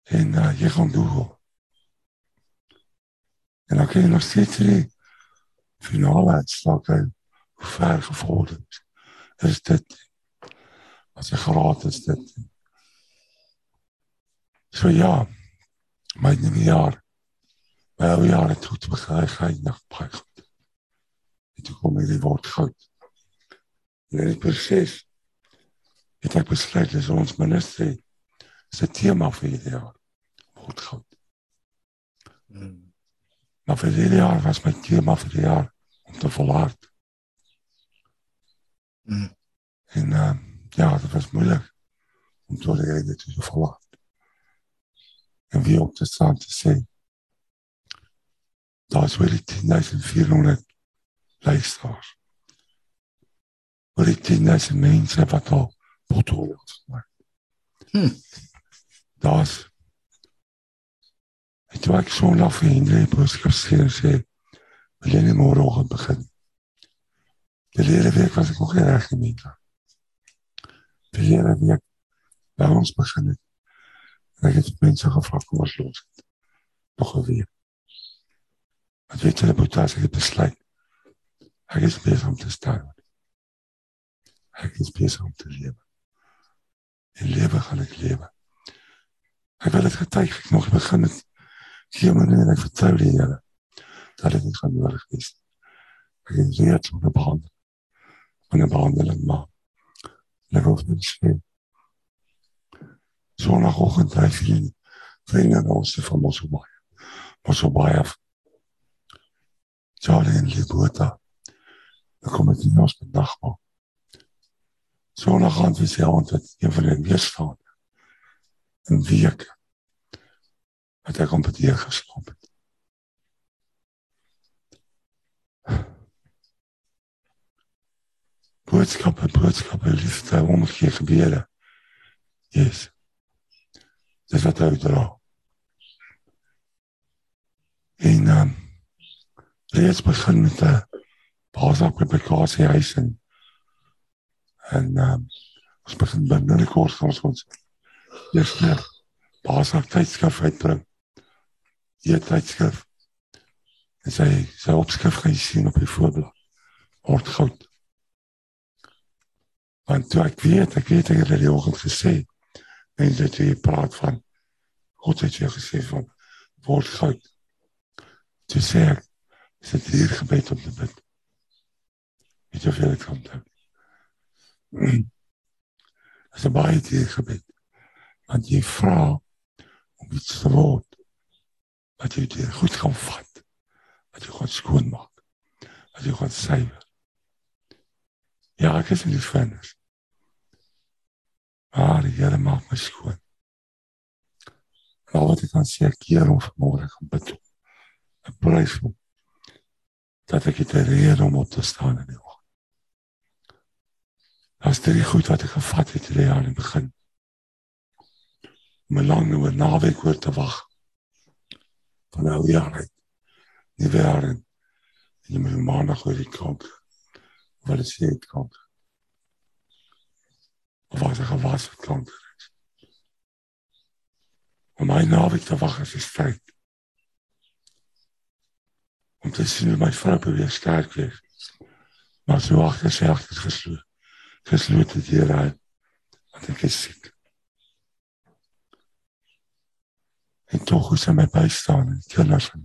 [0.02, 1.38] En uh, jy gaan Google.
[3.64, 4.92] En dan kan jy nog steeds die
[5.78, 7.10] finale uitslag kry
[7.52, 8.82] hoe ver gevorder is.
[9.36, 10.10] Is dit
[11.12, 12.34] as jy gratis dit.
[14.72, 15.26] So ja,
[16.16, 16.98] my nuwe jaar.
[18.00, 20.48] My ou jaar het goed begin, gaan nog baie goed.
[21.54, 22.91] En toe kom hierdie woord goud.
[24.12, 24.98] En in die proses
[26.20, 27.96] het ek besluit dis ons ministerie
[28.72, 29.94] se tema vir hierdie jaar.
[30.60, 31.18] Word goud.
[32.52, 32.92] Hmm.
[33.64, 35.68] Maar vir hierdie jaar was my tema vir die jaar
[36.08, 36.90] om te volhard.
[39.08, 39.30] Hmm.
[39.96, 40.32] En uh,
[40.76, 41.68] ja, dit was moeilik
[42.52, 44.00] om tot die einde te volhard.
[45.56, 46.78] En wie op te staan te sê,
[48.92, 50.66] daar is weer die 10.400
[51.48, 52.16] luisteraars.
[53.94, 55.68] Oor die tienduisend mense wat al
[56.06, 57.08] potholes gemaak.
[57.92, 58.14] Hm.
[59.22, 59.60] Daar's
[61.72, 64.10] Ek wou ek so lank vir Hendrik boodskap stuur sê
[65.02, 66.20] wil jy nie môre oggend begin.
[67.72, 69.54] Die lede week was ek nog nie reg gemeen nie.
[71.16, 71.82] Die lede week
[72.60, 73.40] by ons begin het.
[74.40, 76.04] En ek het mense gevra kom ons los.
[77.00, 77.50] Nog 'n week.
[79.08, 80.58] Wat weet jy dit as ek besluit?
[81.72, 82.92] Ek is besig om te staan.
[84.60, 85.78] Ek is besig om te lewe.
[87.12, 88.28] En lewe gaan ek lewe.
[89.62, 91.22] Ek wil dit getuig ek nog begin het.
[91.92, 93.42] Gee my net 'n vertrou die Here.
[94.16, 95.32] Dat dit nie gaan nodig wees.
[96.28, 97.40] Ek is reeds op 'n baan.
[98.48, 99.46] Op 'n behandeling maar.
[100.52, 101.40] Ek wil net sê.
[103.40, 104.74] Sondagoggend dryf jy
[105.24, 106.70] vriende na ons van Mosselbaai.
[107.42, 108.18] Mosselbaai af.
[109.94, 111.18] Charlie en Libota.
[112.20, 113.61] Dan kom ek nie ons vandag maar.
[115.12, 117.56] Sondagoggend is hy aan dit een van die weer staan.
[118.90, 119.46] 'n Week
[121.02, 122.50] wat ek om dit geslaap het.
[128.64, 131.48] Boodskappe, boodskappe, liefde, omgekeer gebeure.
[132.48, 132.90] Yes.
[134.24, 135.20] Dis wat hy dra.
[137.96, 138.54] En um,
[139.76, 140.86] reeds begin met 'n
[141.50, 143.21] basisapplikasie huis en
[144.78, 145.26] en um,
[145.86, 147.44] ons begin binnekort ons ons
[148.36, 148.76] eerste
[149.42, 150.80] basis tydskrif uitbring.
[152.06, 152.84] Die tydskrif
[154.02, 156.32] en sy sy opskrif gaan sien op die voorblad.
[157.06, 157.68] Word goud.
[159.90, 162.14] Want toe ek weet, ek weet ek het dit die oggend gesê.
[163.02, 164.20] En dit jy praat van
[165.02, 166.06] God het jy gesê van
[166.66, 167.30] word goud.
[168.50, 169.06] Toe sê ek
[169.62, 171.00] sit hier gebed op die bid.
[172.52, 173.42] Weet jy veel ek kan doen?
[176.32, 177.44] Dis 'n baie dier gebed.
[178.26, 179.20] Want jy vra
[180.00, 180.88] om iets te word
[182.00, 183.42] wat jy dit goed kan vat.
[184.12, 185.24] Wat jy gaan skoon maak.
[185.92, 186.86] Wat jy gaan suiwer.
[188.56, 189.76] Ja, ek is in die vennis.
[191.76, 193.20] Maar die Here maak my skoon.
[195.12, 197.34] Nou wat ek kan sê, ek keer om vanmôre gaan bid.
[198.28, 198.96] Ek prys hom
[200.32, 202.31] dat ek dit rede om op te staan in die oggend.
[204.62, 206.92] As dit die goed wat ek gevat het in die jaar in begin.
[208.86, 210.54] Om lang oor naweek oor te wag.
[212.14, 212.92] Van nou jaar uit.
[213.82, 214.38] Nie weer in.
[215.26, 216.68] Jy moet maandag oor die kant.
[217.66, 218.54] Wat is dit kant?
[220.94, 222.16] Of was ek gewas het kant?
[224.78, 226.42] Om my naweek te wag is stryd.
[229.26, 231.22] Om te sien hoe my vrou weer sterk wees.
[232.30, 233.88] Maar so agter sy agter gesloot
[234.48, 235.58] geslote deure uit
[236.32, 237.10] want ek is siek.
[240.52, 242.64] En tog hoe sy my bystaan en kinders en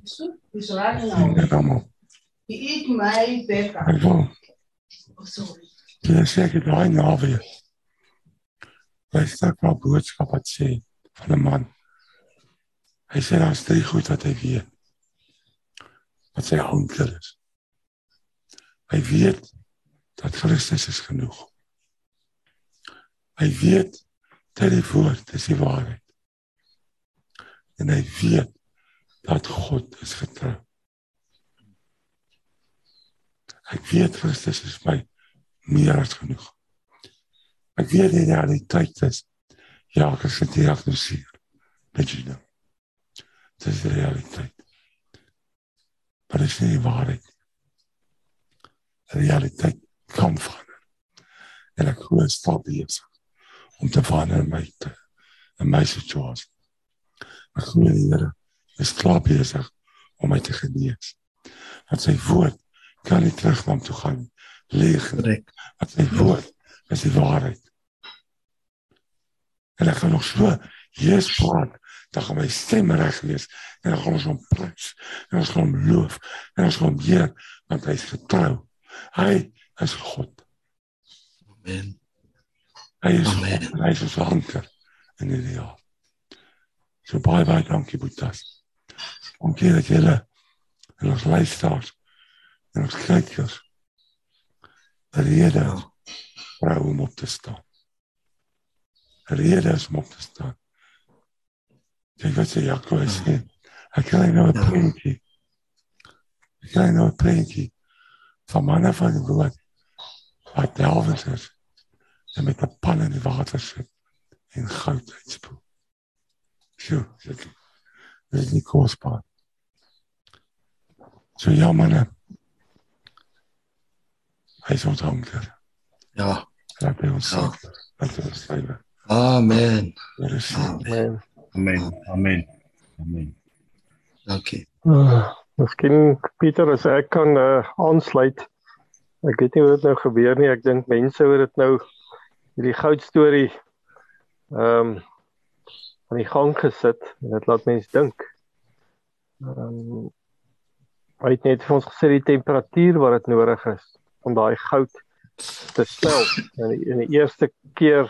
[0.57, 1.79] Dis reg en nou.
[2.49, 3.13] Jy eet my.
[3.47, 4.25] Ek wil
[5.17, 5.63] Oh, sorry.
[6.05, 7.45] jy sê ek daai naweek.
[9.15, 10.67] Hy sê ek wou boodskap wat sê
[11.19, 11.63] van 'n man.
[13.13, 14.67] Hy sê daar's drie goed wat hy weet.
[16.35, 17.37] Wat sy anker is.
[18.91, 19.41] Hy weet
[20.21, 21.39] dat Christus is genoeg.
[23.37, 23.99] Hy weet
[24.57, 26.01] dat die woord is die waarheid.
[27.77, 28.53] En hy weet
[29.27, 30.55] dat God is getrou.
[33.75, 34.97] Ek weet Christus is my
[35.69, 36.45] meer as genoeg.
[37.77, 39.25] Ek weet die realiteit is
[39.93, 41.29] ja, ek is gediagnoseer
[41.97, 42.39] met jy nou.
[43.57, 44.53] Dit is die realiteit.
[46.27, 47.29] Maar dit is nie die waarheid.
[49.13, 49.83] Die realiteit
[50.15, 50.81] kan verander.
[51.77, 53.05] En ek glo stap besig
[53.77, 54.91] om te verander in my te,
[55.61, 56.49] in my situasie.
[57.57, 58.31] Ek glo die Here
[58.81, 59.65] is klaar besig
[60.21, 61.15] om my te genees.
[61.89, 62.57] Dat sy woord
[63.07, 64.19] kan nie terug na hom toe gaan
[64.73, 65.11] leeg.
[65.21, 65.43] nie.
[65.79, 66.51] Dat sy woord
[66.93, 67.61] is die waarheid.
[69.77, 70.55] En ek gaan nog so
[70.97, 71.75] Jesus praat,
[72.15, 73.45] dan gaan my stem reg wees
[73.83, 74.93] en dan gaan ons hom prys
[75.29, 76.17] en ons gaan hom loof
[76.55, 77.29] en ons gaan hom eer
[77.69, 78.51] want hy is getrou.
[79.19, 79.31] Hy
[79.85, 80.45] is God.
[81.51, 81.97] Amen.
[83.05, 83.67] Hy is Amen.
[83.81, 84.65] Hy is ons anker
[85.21, 85.75] in die jaar.
[87.07, 88.41] So baie baie dankie Boetas.
[89.39, 90.15] Dankie dat julle
[90.97, 91.91] en ons luisteraars
[92.75, 93.59] en ons kykers
[95.17, 95.77] rede Ja.
[96.59, 97.61] vrou om op te staan.
[99.29, 100.55] Rede is om op te staan.
[102.17, 103.07] Kyk wat sê Jakob Ja.
[103.13, 103.37] sê.
[103.97, 104.69] Ek kry nou 'n Ja.
[104.69, 105.21] prentjie.
[106.63, 107.71] Ek kry nou 'n prentjie
[108.49, 109.55] van manne van die woord
[110.55, 111.49] Daai delwens is
[112.37, 113.89] en met 'n pan in die water sit
[114.49, 115.61] en goud uitspoel.
[116.75, 117.47] Sjoe, dit
[118.29, 119.23] is nie kosbaar.
[121.37, 122.07] So ja manne.
[124.67, 125.45] Hy is ons honker.
[126.17, 126.47] Ja.
[126.81, 127.51] Laat by ons Ja.
[128.01, 128.57] Laat ons sê.
[129.07, 129.93] Amen.
[130.17, 131.21] Amen.
[131.55, 131.93] Amen.
[132.11, 132.47] Amen.
[132.99, 133.35] Amen.
[134.25, 134.65] Dankie.
[134.83, 138.41] Uh, miskien Pieter as ek kan uh, aansluit.
[139.29, 140.49] Ek weet nie hoe dit nou gebeur nie.
[140.51, 141.77] Ek dink mense het dit nou
[142.57, 143.51] hierdie goud storie
[144.49, 144.97] ehm um,
[146.07, 148.23] aan die gang gesit en dit laat mense dink.
[149.43, 150.07] Ehm um,
[151.21, 153.85] hy het net vir ons gesê die temperatuur wat dit nodig is
[154.25, 155.01] om daai goud
[155.77, 156.33] te smelt.
[156.61, 158.09] En die, in die eerste keer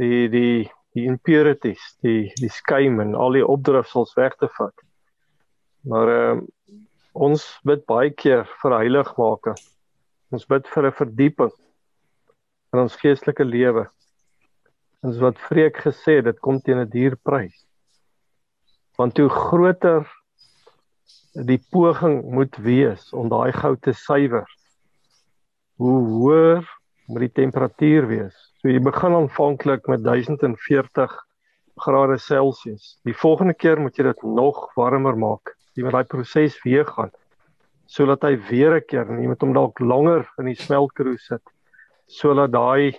[0.00, 4.86] die die die impurities, die die skuim en al die opdrifsels weg te vat.
[5.84, 6.48] Maar ehm uh,
[7.12, 9.58] ons bid baie keer vir heiligmaking.
[10.30, 11.52] Ons bid vir 'n verdieping
[12.72, 13.84] in ons geestelike lewe.
[15.06, 17.66] Ons wat Vreek gesê het, dit kom teen 'n duur prys.
[18.98, 20.06] Want hoe groter
[21.34, 24.46] die poging moet wees om daai goud te suiwer,
[25.78, 26.64] hoe hoër
[27.06, 28.36] moet die temperatuur wees.
[28.60, 31.16] So jy begin aanvanklik met 1040
[31.76, 33.00] grade Celsius.
[33.04, 35.56] Die volgende keer moet jy dit nog warmer maak.
[35.74, 37.10] Jy moet daai proses weer gaan
[37.90, 41.42] sodat hy weer 'n keer en jy moet hom dalk langer in die smeltkroes sit
[42.10, 42.90] sodat daai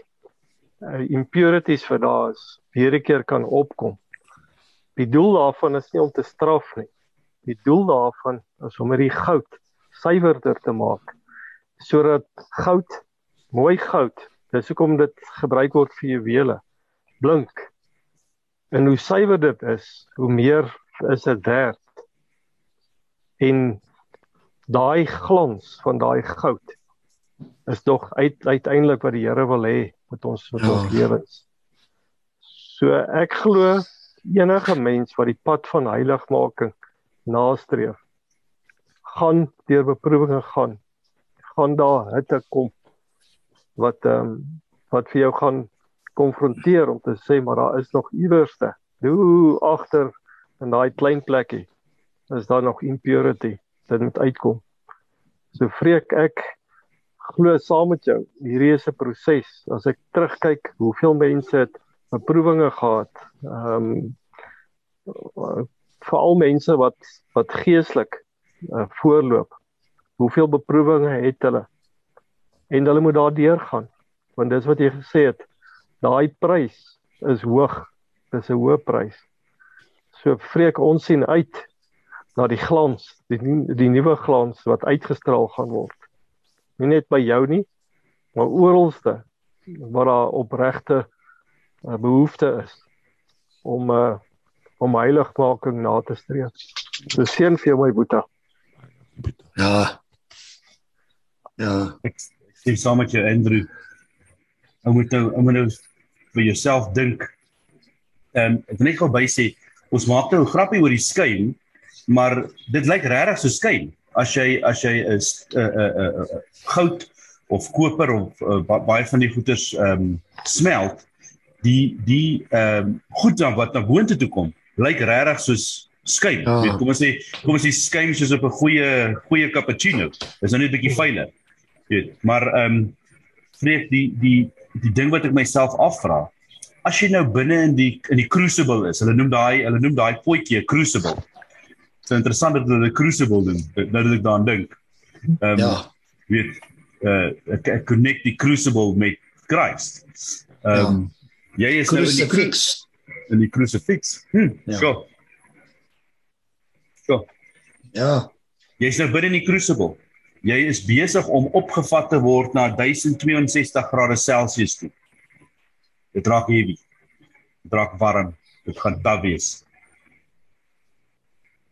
[0.80, 2.44] uh, impurities wat daar is
[2.76, 3.98] weer 'n keer kan opkom.
[4.96, 6.90] Die doel daarvan is nie om te straf nie.
[7.46, 9.60] Die doel daarvan is om hierdie goud
[9.92, 11.16] suiwerder te maak
[11.82, 12.28] sodat
[12.62, 13.02] goud,
[13.50, 16.58] mooi goud, dis hoekom dit gebruik word vir juwele,
[17.24, 17.64] blink.
[18.72, 20.70] En hoe suiwer dit is, hoe meer
[21.12, 22.06] is dit werd.
[23.42, 23.82] En
[24.72, 26.78] daai glans van daai goud
[27.68, 30.72] is tog uit, uiteindelik wat die Here wil hê met ons met Ja.
[30.72, 31.48] ons lewens.
[32.42, 33.80] So ek glo
[34.26, 36.74] enige mens wat die pad van heiligmaking
[37.26, 37.98] nastreef,
[39.18, 40.80] gaan deur beproewinge gaan.
[41.56, 42.72] Gaan daar hitte kom
[43.76, 45.70] wat ehm um, wat vir jou gaan
[46.14, 48.74] konfronteer om te sê maar daar is nog iewerste.
[49.00, 50.12] Hoe agter
[50.62, 51.68] in daai klein plekkie
[52.36, 53.58] is daar nog impurity.
[53.88, 54.62] Dit moet uitkom.
[55.54, 56.44] So vreek ek
[57.22, 58.20] glo saam met jou.
[58.44, 59.50] Hierdie is 'n proses.
[59.72, 61.78] As ek terugkyk, hoeveel mense het
[62.12, 63.12] beproewinge gehad.
[63.44, 64.12] Ehm
[65.36, 66.98] um, veral mense wat
[67.34, 68.24] wat geestelik
[68.70, 69.54] uh, voorloop.
[70.16, 71.68] Hoeveel beproewinge het hulle?
[72.68, 73.88] En hulle moet daardeur gaan.
[74.36, 75.46] Want dis wat jy gesê het.
[76.02, 77.86] Daai prys is hoog.
[78.32, 79.18] Dis 'n hoë prys.
[80.22, 81.68] So vreek ons sien uit
[82.38, 83.40] na die glans, die
[83.76, 86.01] die nuwe glans wat uitgestraal gaan word.
[86.80, 87.64] Nie net by jou nie,
[88.36, 89.24] maar oralste
[89.66, 91.08] waar daar opregte
[91.84, 92.74] uh, behoefte is
[93.62, 94.18] om uh,
[94.82, 96.50] om heiligmaking na te streef.
[97.14, 98.22] So seën vir jou my boetie.
[99.60, 100.02] Ja.
[101.62, 101.76] Ja.
[102.02, 103.68] Ek ek stem saam met jou Andrew.
[104.88, 105.68] Ou moet nou ou moet nou
[106.34, 107.28] vir jouself dink.
[108.34, 109.52] Ehm um, ek wil net gou by sê
[109.92, 111.54] ons maak nou 'n grappie oor die skuim,
[112.08, 113.92] maar dit lyk regtig so skuim.
[114.16, 116.42] As jy as jy is 'n uh, 'n uh, uh, uh,
[116.74, 117.08] goud
[117.50, 121.06] of koper of uh, ba baie van die goeders ehm um, smelt,
[121.64, 125.66] die die ehm um, goed dan wat na boontoe toe kom, lyk regtig soos
[126.04, 126.42] skuim.
[126.42, 126.64] Ja.
[126.66, 126.78] Ja.
[126.78, 128.90] Kom ons sê kom ons sê skuim soos op 'n goeie
[129.30, 130.10] goeie cappuccino.
[130.42, 131.30] Dis nou net 'n bietjie fyler.
[131.88, 132.96] Weet, maar ehm um,
[133.62, 134.50] vreek die die
[134.82, 136.30] die ding wat ek myself afvra.
[136.88, 139.96] As jy nou binne in die in die crucible is, hulle noem daai hulle noem
[139.96, 141.18] daai potjie 'n crucible.
[142.08, 143.60] So interessant dat hulle crucible doen.
[143.76, 144.78] Nou dat ek daaraan dink.
[145.40, 145.74] Ehm um, Ja.
[146.28, 146.60] weet
[147.02, 150.46] uh ek, ek connect die crucible met Christ.
[150.64, 151.02] Ehm um,
[151.58, 151.68] ja.
[151.68, 152.88] jy is nou in die cru- Crucifix.
[153.30, 154.26] in die crucifix.
[154.32, 154.78] Hm, Ja.
[154.80, 155.08] So.
[157.06, 157.26] So,
[157.94, 158.30] Ja.
[158.80, 159.96] jy's nou binne in die crucible.
[160.44, 164.90] Jy is besig om opgevat te word na 1062 grade Celsius toe.
[166.16, 166.78] Dit raak heavy.
[167.64, 168.34] Dit raak warm.
[168.66, 169.64] Dit gaan taaf wees.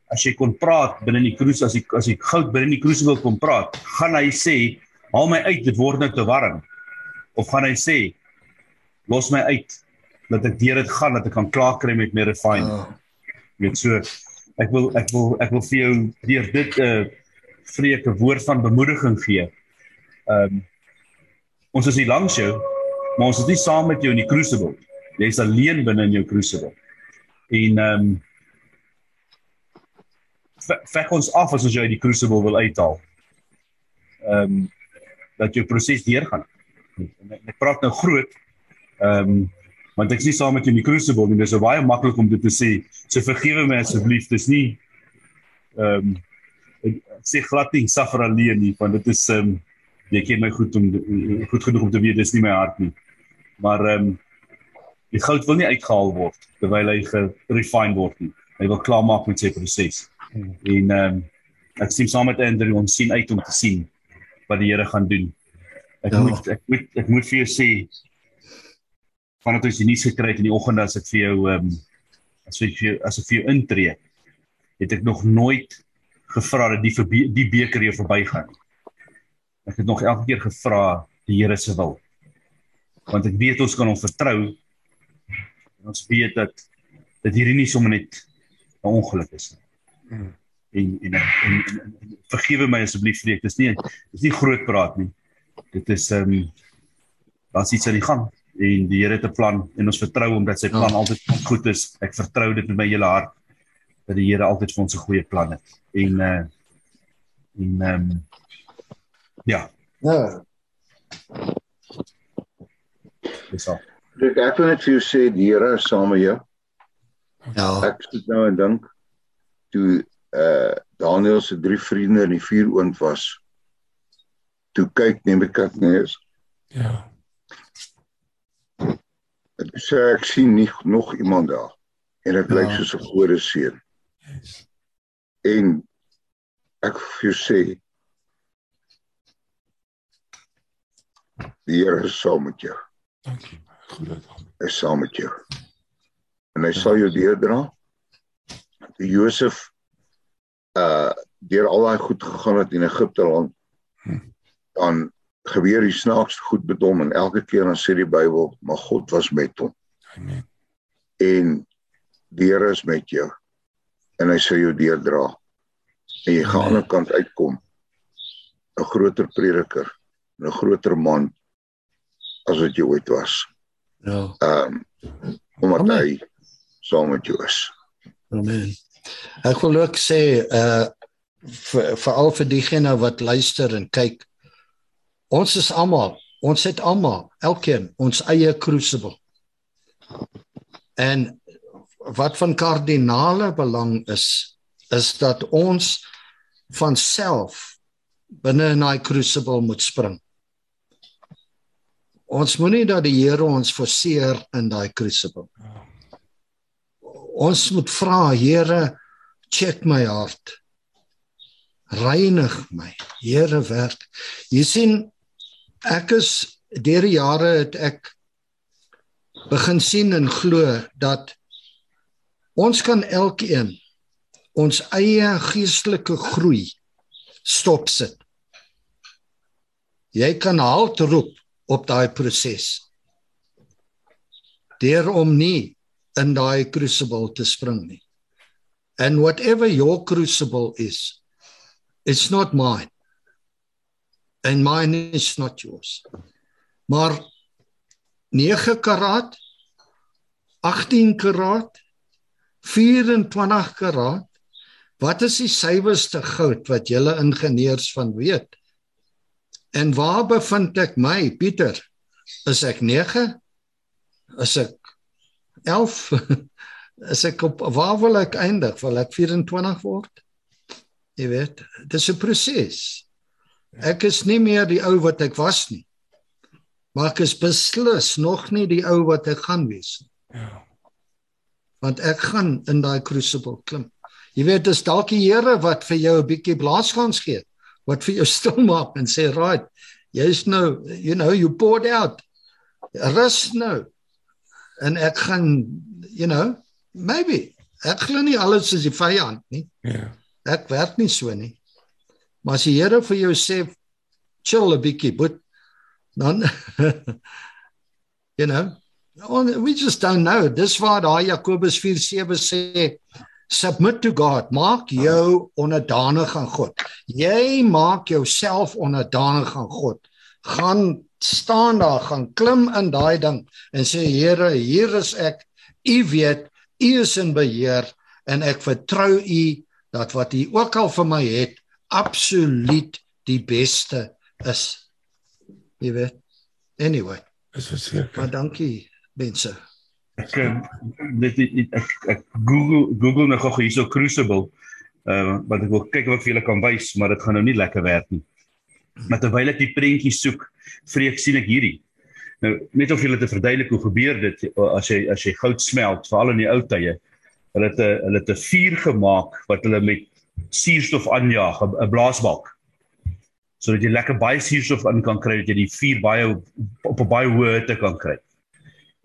[0.10, 2.78] As jy kon praat binne in die crucible as ek as ek goud binne in
[2.78, 4.80] die crucible kon praat, gaan hy sê,
[5.14, 6.64] "Haal my uit, dit word nou te warm."
[7.36, 8.14] Of gaan hy sê,
[9.08, 9.70] "Los my uit
[10.30, 13.00] dat ek deur dit gaan dat ek kan klaar kry met my refine." Ja.
[13.60, 14.00] weet so
[14.60, 15.94] ek wil ek wil ek wil vir jou
[16.28, 17.06] deur dit 'n uh,
[17.76, 19.46] vreek 'n woord van bemoediging gee.
[20.28, 20.66] Ehm um,
[21.72, 22.58] ons is hier langs jou,
[23.18, 24.74] maar ons is nie saam met jou in die crucible.
[25.20, 26.74] Jy's alleen binne in jou crucible.
[27.52, 28.22] En ehm um,
[30.70, 33.00] vek ons af as ons jou uit die crucible wil uithaal.
[34.26, 34.68] Ehm um,
[35.40, 36.44] dat jou proses deurgaan.
[37.00, 37.08] nie.
[37.24, 38.36] En ek, ek praat nou groot.
[39.00, 39.40] Ehm um,
[40.00, 41.40] want ek is nie saam met jou in die crucible nie.
[41.40, 42.70] Dis baie maklik om dit te sê.
[43.08, 44.30] So vergewe my asseblief.
[44.32, 44.78] Dis nie
[45.78, 46.18] ehm um,
[46.88, 49.58] ek sê glad nie suffer alleen nie, want dit is ehm um,
[50.10, 50.88] jy ken my goed om
[51.52, 52.92] goed genoeg om te weet dis nie my hart nie.
[53.64, 54.18] Maar ehm um,
[55.10, 58.32] die goud wil nie uitgehaal word terwyl hy gerefine word nie.
[58.60, 60.04] Hy wil klaarmaak met sy proses.
[60.34, 61.20] En ehm um,
[61.80, 63.86] ek sien saam met Andrew ons sien uit om te sien
[64.50, 65.30] wat die Here gaan doen.
[66.04, 66.22] Ek ja.
[66.24, 67.70] moet ek moet ek moet vir jou sê
[69.46, 71.78] vandat ons die nuus gekry het in die oggend as ek vir jou ehm um,
[72.50, 73.96] as ek vir jou as ek vir jou intree
[74.80, 75.76] het ek nog nooit
[76.36, 78.50] gevra dat die die beker hier verbygaan.
[79.70, 80.84] Ek het nog elke keer gevra
[81.30, 81.98] die Here se wil.
[83.10, 84.54] Want ek weet ons kan hom vertrou.
[85.86, 86.54] Ons weet dat
[87.24, 88.22] dat hierdie nie sommer net
[88.84, 89.69] 'n ongeluk is nie.
[90.10, 90.40] En
[90.72, 93.42] en, en, en, en, en vergewe my asseblief dit.
[93.42, 93.72] Dis nie
[94.14, 95.10] dis nie groot praat nie.
[95.74, 96.44] Dit is ehm um,
[97.56, 98.28] daar's iets aan die gang
[98.60, 101.02] en die Here het 'n plan en ons vertrou hom dat sy plan ja.
[101.02, 101.96] altyd goed is.
[102.02, 103.34] Ek vertrou dit met my hele hart
[104.06, 105.80] dat die Here altyd vir ons 'n goeie plan het.
[105.94, 106.44] En uh
[107.60, 108.24] en ehm um,
[109.46, 109.70] ja.
[110.02, 110.44] Ja.
[113.52, 113.82] Dis al.
[114.22, 116.38] Ek ek wil net vir jou sê die Here is saam met jou.
[117.56, 117.70] Ja.
[117.88, 118.86] Ek sit nou en dink
[119.70, 120.06] toe
[120.36, 123.40] uh Daniel se drie vriende in die vuuroond was.
[124.72, 126.18] Toe kyk Nebukadnes.
[126.68, 127.10] Ja.
[129.60, 131.72] Ek sê ek sien nie nog iemand daar
[132.28, 132.76] en dit lyk Ja.
[132.78, 133.82] soos 'n gode seun.
[134.28, 134.68] Yes.
[135.44, 135.88] En
[136.84, 137.80] ek vir jou sê
[141.66, 142.76] die Here is saam met jou.
[143.26, 143.60] Dankie.
[143.90, 144.46] Goed dat hom.
[144.60, 145.30] Hy is saam met jou.
[146.56, 147.72] En hy sal jou deurdra.
[148.80, 149.70] Toe Josef
[150.78, 153.54] uh deur al daai goed gegaan het in Egipte land
[154.04, 154.20] Hm.
[154.76, 155.12] dan
[155.48, 159.12] gebeur die snaakste goed met hom en elke keer dan sê die Bybel maar God
[159.12, 159.74] was met hom
[160.16, 160.44] Amen.
[161.20, 161.66] en
[162.30, 163.28] die Here is met jou
[164.20, 165.26] en hy sal jou deurdra
[166.28, 167.58] en jy gaan aan die ander kant uitkom
[168.80, 169.88] 'n groter prediker
[170.40, 171.34] en 'n groter man
[172.50, 173.46] as wat jy ooit was
[174.06, 174.32] Ja.
[174.40, 174.80] ehm
[175.62, 175.98] omdat Amen.
[175.98, 176.20] hy
[176.82, 177.72] saam met jou is
[178.30, 178.70] Amen.
[179.48, 180.88] Ek wil ook sê uh
[181.40, 184.26] vir veral vir diegene wat luister en kyk.
[185.32, 189.14] Ons is almal, ons het almal, elkeen ons eie crucible.
[191.00, 191.30] En
[192.20, 194.58] wat van kardinale belang is
[194.92, 196.00] is dat ons
[196.78, 197.78] van self
[198.30, 200.20] binne in daai crucible moet spring.
[202.30, 205.49] Ons moenie dat die Here ons forceer in daai crucible.
[207.40, 209.00] Ons moet vra, Here,
[209.50, 210.60] check my hart.
[211.90, 212.92] Reinig my.
[213.24, 214.02] Here werk.
[214.52, 214.96] Jy sien
[215.88, 216.32] ek is
[216.70, 218.12] deur die jare het ek
[219.50, 221.34] begin sien en glo dat
[222.60, 223.72] ons kan elkeen
[224.60, 226.68] ons eie geestelike groei
[227.42, 228.20] stop sit.
[230.12, 231.32] Jy kan halt roep
[231.72, 232.92] op daai proses.
[234.84, 235.79] Deur om nie
[236.20, 238.02] in daai crucible te spring nie.
[239.00, 241.20] And whatever your crucible is,
[242.06, 242.90] it's not mine.
[244.44, 246.04] And mine is not yours.
[246.88, 247.16] Maar
[248.32, 249.38] 9 karaat,
[250.62, 251.80] 18 karaat,
[252.62, 254.26] 24 karaat,
[255.00, 258.58] wat is die suiwerste goud wat julle ingenieurs van weet?
[259.72, 261.78] En waar bevind ek my, Pieter?
[262.50, 263.32] Is ek 9?
[264.44, 264.79] Is ek
[265.64, 266.48] 11?
[267.14, 268.80] Is ek op waar wil ek eindig?
[268.84, 270.24] Wil ek 24 word?
[271.20, 272.80] Jy weet, dis 'n proses.
[273.78, 275.86] Ek is nie meer die ou wat ek was nie.
[276.96, 280.10] Maar ek is beslis nog nie die ou wat ek gaan wees nie.
[280.40, 280.64] Ja.
[281.84, 283.88] Want ek gaan in daai crucible klim.
[284.36, 287.44] Jy weet, dis dalk die Here wat vir jou 'n bietjie blaaskans gee,
[287.88, 289.66] wat vir jou stil maak en sê, "Right,
[290.14, 292.22] jy's nou, you know, you poured out.
[292.94, 293.86] Rus nou."
[294.82, 295.46] En ek gaan,
[296.10, 296.56] you know,
[296.92, 297.56] maybe
[297.88, 299.66] ek glo nie alles is die vyand nie.
[299.88, 300.10] Ja.
[300.50, 301.54] Ek werk nie so nie.
[302.44, 303.64] Maar as die Here vir jou sê
[304.44, 305.40] chill 'n bietjie, but
[306.16, 306.44] dan
[308.40, 308.76] you know,
[309.28, 310.48] on, we just don't know.
[310.50, 312.98] Dis waar daai Jakobus 4:7 sê
[313.50, 314.52] submit to God.
[314.52, 316.74] Maak jou onderdanig aan God.
[317.06, 320.00] Jy maak jouself onderdanig aan God.
[320.42, 323.42] Gaan staan daar, gaan klim in daai ding
[323.74, 325.46] en sê Here, hier is ek.
[325.88, 326.48] U weet,
[326.80, 327.88] U is in beheer
[328.30, 329.42] en ek vertrou U
[329.92, 331.58] dat wat U ook al vir my het
[331.90, 334.10] absoluut die beste
[334.46, 334.62] is.
[335.82, 336.16] Jy weet.
[336.80, 337.20] Anyway,
[337.56, 338.10] Dis verseker.
[338.16, 338.88] maar dankie
[339.20, 339.52] mense.
[340.20, 340.56] Ek eh,
[341.20, 344.50] dit dit- ek, ek Google Google nou gou hierso Crucible.
[345.08, 347.56] Uh wat ek wil kyk ek vir julle kan wys, maar dit gaan nou nie
[347.56, 348.22] lekker werk nie.
[349.08, 350.44] Maar terwyl ek die prentjie soek,
[350.86, 351.80] vreek sien ek hierdie.
[352.44, 355.62] Nou net of julle te verduidelik hoe gebeur dit eh, as jy as jy goud
[355.62, 356.96] smelt, veral in die ou tye.
[357.56, 360.06] Hulle het 'n hulle het 'n vuur gemaak wat hulle met
[360.50, 362.48] suurstof aanjaag, 'n blaasbalk.
[363.60, 366.26] Sodat jy lekker baie suurstof in kan kry dat jy die vuur baie
[366.84, 368.18] op, 'n baie hoë hitte kan kry.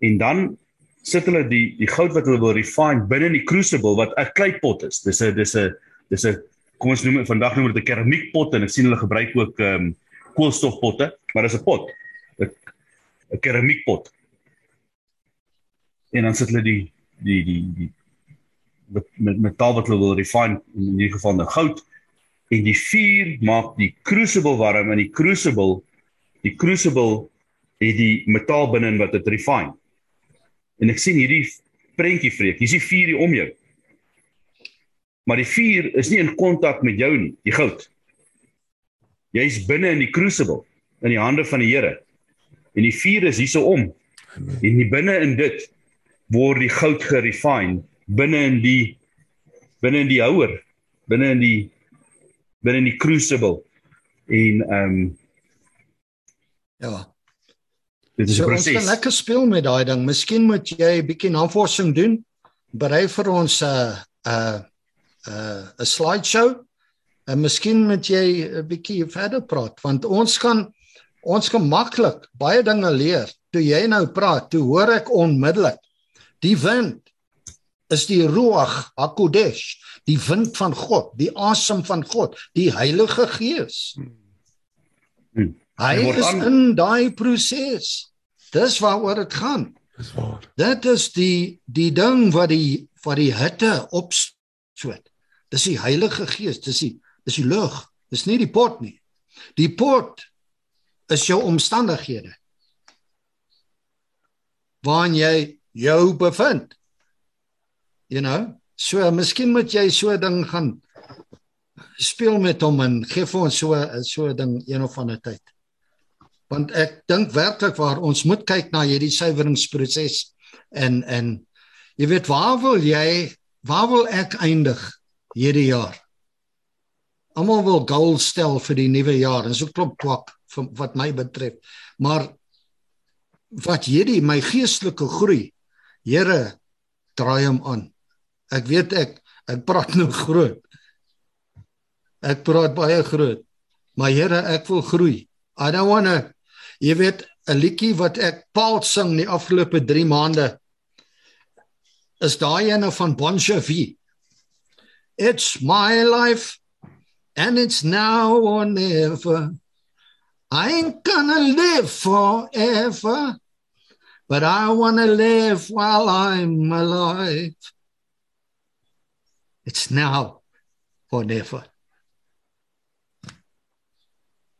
[0.01, 0.57] En dan
[1.03, 4.31] sit hulle die die goud wat hulle wil refine binne in die crucible wat 'n
[4.33, 5.01] kleipot is.
[5.01, 5.75] Dis 'n dis 'n
[6.09, 6.41] dis 'n
[6.77, 9.59] kom ons noem dit vandag noem dit 'n keramiekpot en ek sien hulle gebruik ook
[9.59, 9.95] ehm um,
[10.37, 11.91] koolstofpotte, maar dis 'n pot.
[12.39, 14.11] 'n keramiekpot.
[16.11, 17.91] En dan sit hulle die die die die
[18.87, 21.81] met met metaal wat hulle wil refine in hierdie geval nou goud
[22.53, 25.81] en die vuur maak die crucible warm en die crucible
[26.45, 27.25] die crucible
[27.81, 29.73] het die metaal binne in wat dit refine.
[30.79, 31.43] En ek sien hierdie
[31.99, 32.59] prentjie vreek.
[32.59, 33.47] Hier's die vuur hier om jou.
[35.25, 37.87] Maar die vuur is nie in kontak met jou nie, die goud.
[39.35, 40.63] Jy's binne in die crucible
[41.03, 41.99] in die hande van die Here.
[42.75, 43.89] En die vuur is hierso om.
[44.35, 45.65] En die binne in dit
[46.33, 48.97] word die goud gerefine binne in die
[49.81, 50.51] binne in die houer,
[51.09, 51.69] binne in die
[52.65, 53.63] binne in die crucible.
[54.27, 55.17] En ehm um,
[56.79, 57.07] Ja.
[58.17, 58.73] dit is 'n So ons proses.
[58.73, 60.05] kan lekker speel met daai ding.
[60.05, 62.25] Miskien moet jy 'n bietjie navorsing doen.
[62.71, 63.95] Berei vir ons 'n
[64.25, 64.65] 'n
[65.27, 66.64] 'n 'n slideshow.
[67.27, 70.67] En miskien moet jy 'n bietjie verder praat want ons kan
[71.25, 73.31] ons kan maklik baie dinge leer.
[73.51, 75.79] Toe jy nou praat, toe hoor ek onmiddellik
[76.41, 77.01] die wind
[77.89, 83.95] is die ruach hakodesh, die wind van God, die asem van God, die Heilige Gees.
[85.33, 85.55] Hmm.
[85.77, 88.11] Hy is aan- in daai proses.
[88.51, 89.75] Dis waaroor dit gaan.
[89.97, 90.41] Dis waar.
[90.55, 95.09] Dit is die die ding wat die wat die hitte opstoot.
[95.51, 97.73] Dis die Heilige Gees, dis die dis die lug.
[98.13, 98.95] Dis nie die pot nie.
[99.59, 100.23] Die pot
[101.11, 102.33] is jou omstandighede.
[104.85, 105.35] Waarin jy
[105.75, 106.75] jou bevind.
[108.09, 108.53] You know?
[108.75, 110.75] So miskien moet jy so ding gaan
[111.99, 113.77] speel met hom en gee vir ons so
[114.07, 115.41] so ding een of ander tyd.
[116.51, 120.21] Want ek dink werklik waar ons moet kyk na hierdie suiweringsproses
[120.75, 121.35] en en
[121.99, 123.31] jy weet waar wil jy
[123.65, 124.81] waar wil ek eindig
[125.35, 125.95] hierdie jaar?
[127.35, 131.09] Almal wil goals stel vir die nuwe jaar en so klop kwak vir wat my
[131.15, 131.57] betref.
[131.99, 132.29] Maar
[133.65, 135.51] wat hierdie my geestelike groei,
[136.05, 136.53] Here,
[137.17, 137.79] draai hom aan.
[138.53, 139.15] Ek weet ek
[139.49, 140.59] ek praat nou groot.
[142.21, 143.41] Ek praat baie groot.
[143.97, 145.25] Maar Here, ek wil groei.
[145.57, 146.35] I don't want to
[146.83, 150.59] jy weet 'n liedjie wat ek paal sing die afgelope 3 maande
[152.21, 153.97] is daai ene van Bon Jovi.
[155.17, 156.59] It's my life
[157.35, 159.53] and it's now or never.
[160.51, 163.37] I ain't gonna live forever,
[164.27, 167.55] but I want to live while I'm alive.
[169.65, 170.41] It's now
[171.11, 171.65] or never.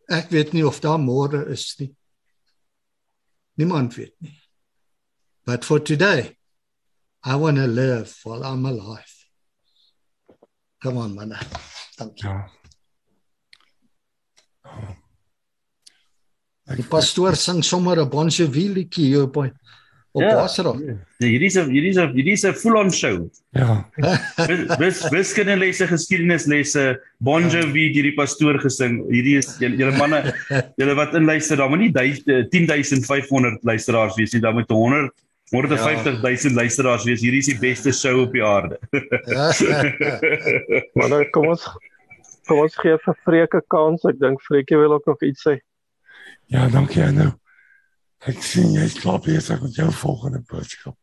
[0.10, 1.96] Ek weet nie of daar môre is nie.
[3.58, 4.36] Niemand weet nie.
[5.46, 6.38] But for today,
[7.24, 9.14] I want to live while I'm alive.
[10.82, 11.34] Come on, man.
[11.98, 12.28] Dankie.
[12.28, 12.50] Ja.
[16.76, 19.52] Die pastoor sing sommer 'n Bon Jovi liedjie hier op op
[20.22, 20.34] Ja.
[20.36, 20.72] Basra.
[21.20, 23.30] Ja, hierdie is 'n hierdie is 'n hierdie is 'n full-on show.
[23.52, 23.86] Ja.
[24.48, 29.04] Wis wis wiskundelesse, geskiedenislesse, Bon Jovi deur die pastoor gesing.
[29.12, 30.34] Hierdie is julle manne,
[30.78, 35.12] julle wat inluister, daar moet nie duis- eh, 10500 luisteraars wees nie, daar moet 100
[35.52, 37.22] 150 000 luisteraars wees.
[37.22, 38.80] Hierdie is die beste show op die aarde.
[40.96, 41.68] Maar nou kom ons
[42.48, 44.06] kom ons gee vir Freke kans.
[44.10, 45.58] Ek dink Freke wil ook nog iets sê.
[46.52, 47.32] Ja, dankie Anno.
[48.26, 50.98] Ek sien jy is klaar besig met jou volgende boodskap.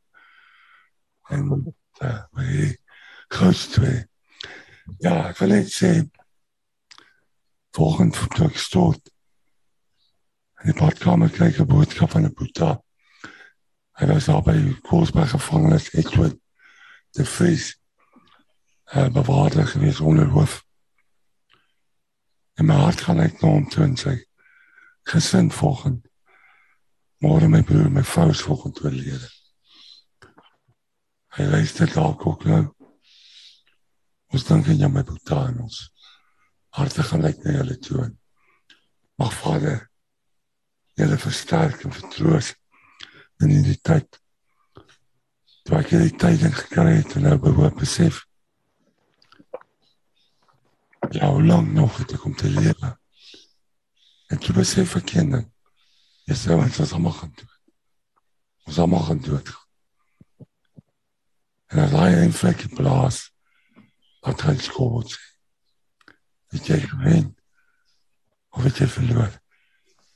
[1.30, 2.72] En uh, my
[3.32, 4.00] grootste twee.
[5.04, 5.92] Ja, ek wil net sê
[7.76, 9.12] volgende toe ek stort.
[10.62, 12.80] En die badkamer kry 'n boodskap van 'n boeta.
[13.98, 14.56] Hy was daar by
[14.88, 16.38] Koelsberg gevangenis Edward
[17.14, 17.78] de Vries.
[18.94, 20.62] Uh, bewaarder gewees onder hoof.
[22.62, 24.12] En my hart gaan uit na hom toe en sê
[25.10, 26.06] gesin volgende.
[27.18, 29.30] Môre my broer, my vrou is volgende oorlede.
[31.34, 32.60] Hy luister dalk ook nou.
[34.30, 35.80] Ons dink aan jou my en ons
[36.78, 38.06] harte gaan uit na julle toe.
[39.18, 39.90] Mag Vader
[40.94, 42.54] julle versterk en vertroos
[43.42, 44.22] in die tyd.
[45.66, 48.22] Toe ek hierdie tyding gekry het en nou behoop besef.
[51.12, 52.98] Ja, hoe lang nog het ek om te lewe?
[54.32, 55.44] En toe besef ek kinderen,
[56.24, 57.58] jy sê ons is allemaal gaan dood.
[58.64, 59.52] Ons allemaal gaan dood.
[61.68, 63.20] En as hy een vlekje blaas,
[64.24, 65.18] wat gaan sê,
[66.56, 67.28] het jy gewen,
[68.56, 69.36] of het jy verloor?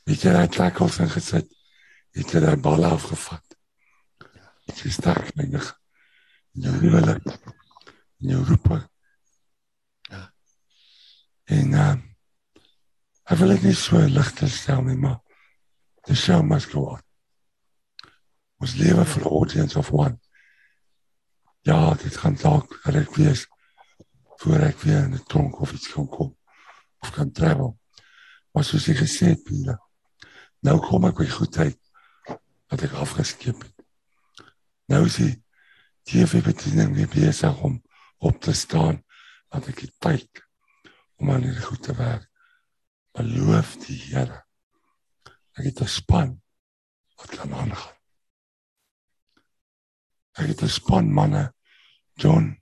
[0.09, 1.52] Het jy die tackles ingesit,
[2.16, 3.60] het jy die bal afgevat,
[4.64, 5.35] het jy sterk
[6.56, 7.35] in jou huwelik,
[8.32, 8.86] jou roeping,
[11.47, 11.94] en uh,
[13.31, 15.20] ek wil het nie so lichter stel nie, maar
[16.06, 17.02] the show must go on.
[18.62, 20.16] Ons lewe vir the audience of one.
[21.66, 23.47] Ja, dit gaan dalk reg wees
[24.43, 26.36] voor ek weer in 'n tronk of iets kan kom
[27.02, 27.78] of kan travel.
[28.52, 29.77] Maar soos jy gesê het, Pila,
[30.62, 31.81] nou kom ek by goed uit
[32.70, 33.85] wat ek afgeskep het.
[34.86, 35.43] Nou is die
[36.06, 37.82] TV-bediening weer besig om
[38.18, 39.02] op te staan,
[39.48, 40.45] want ek het tyd
[41.17, 42.29] om aan hierdie goed te werk.
[43.17, 44.43] Beloof die Here.
[45.57, 46.43] Ek het 'n span
[47.17, 47.97] wat kan aangaan.
[50.37, 51.55] Ek het 'n span manne
[52.15, 52.59] John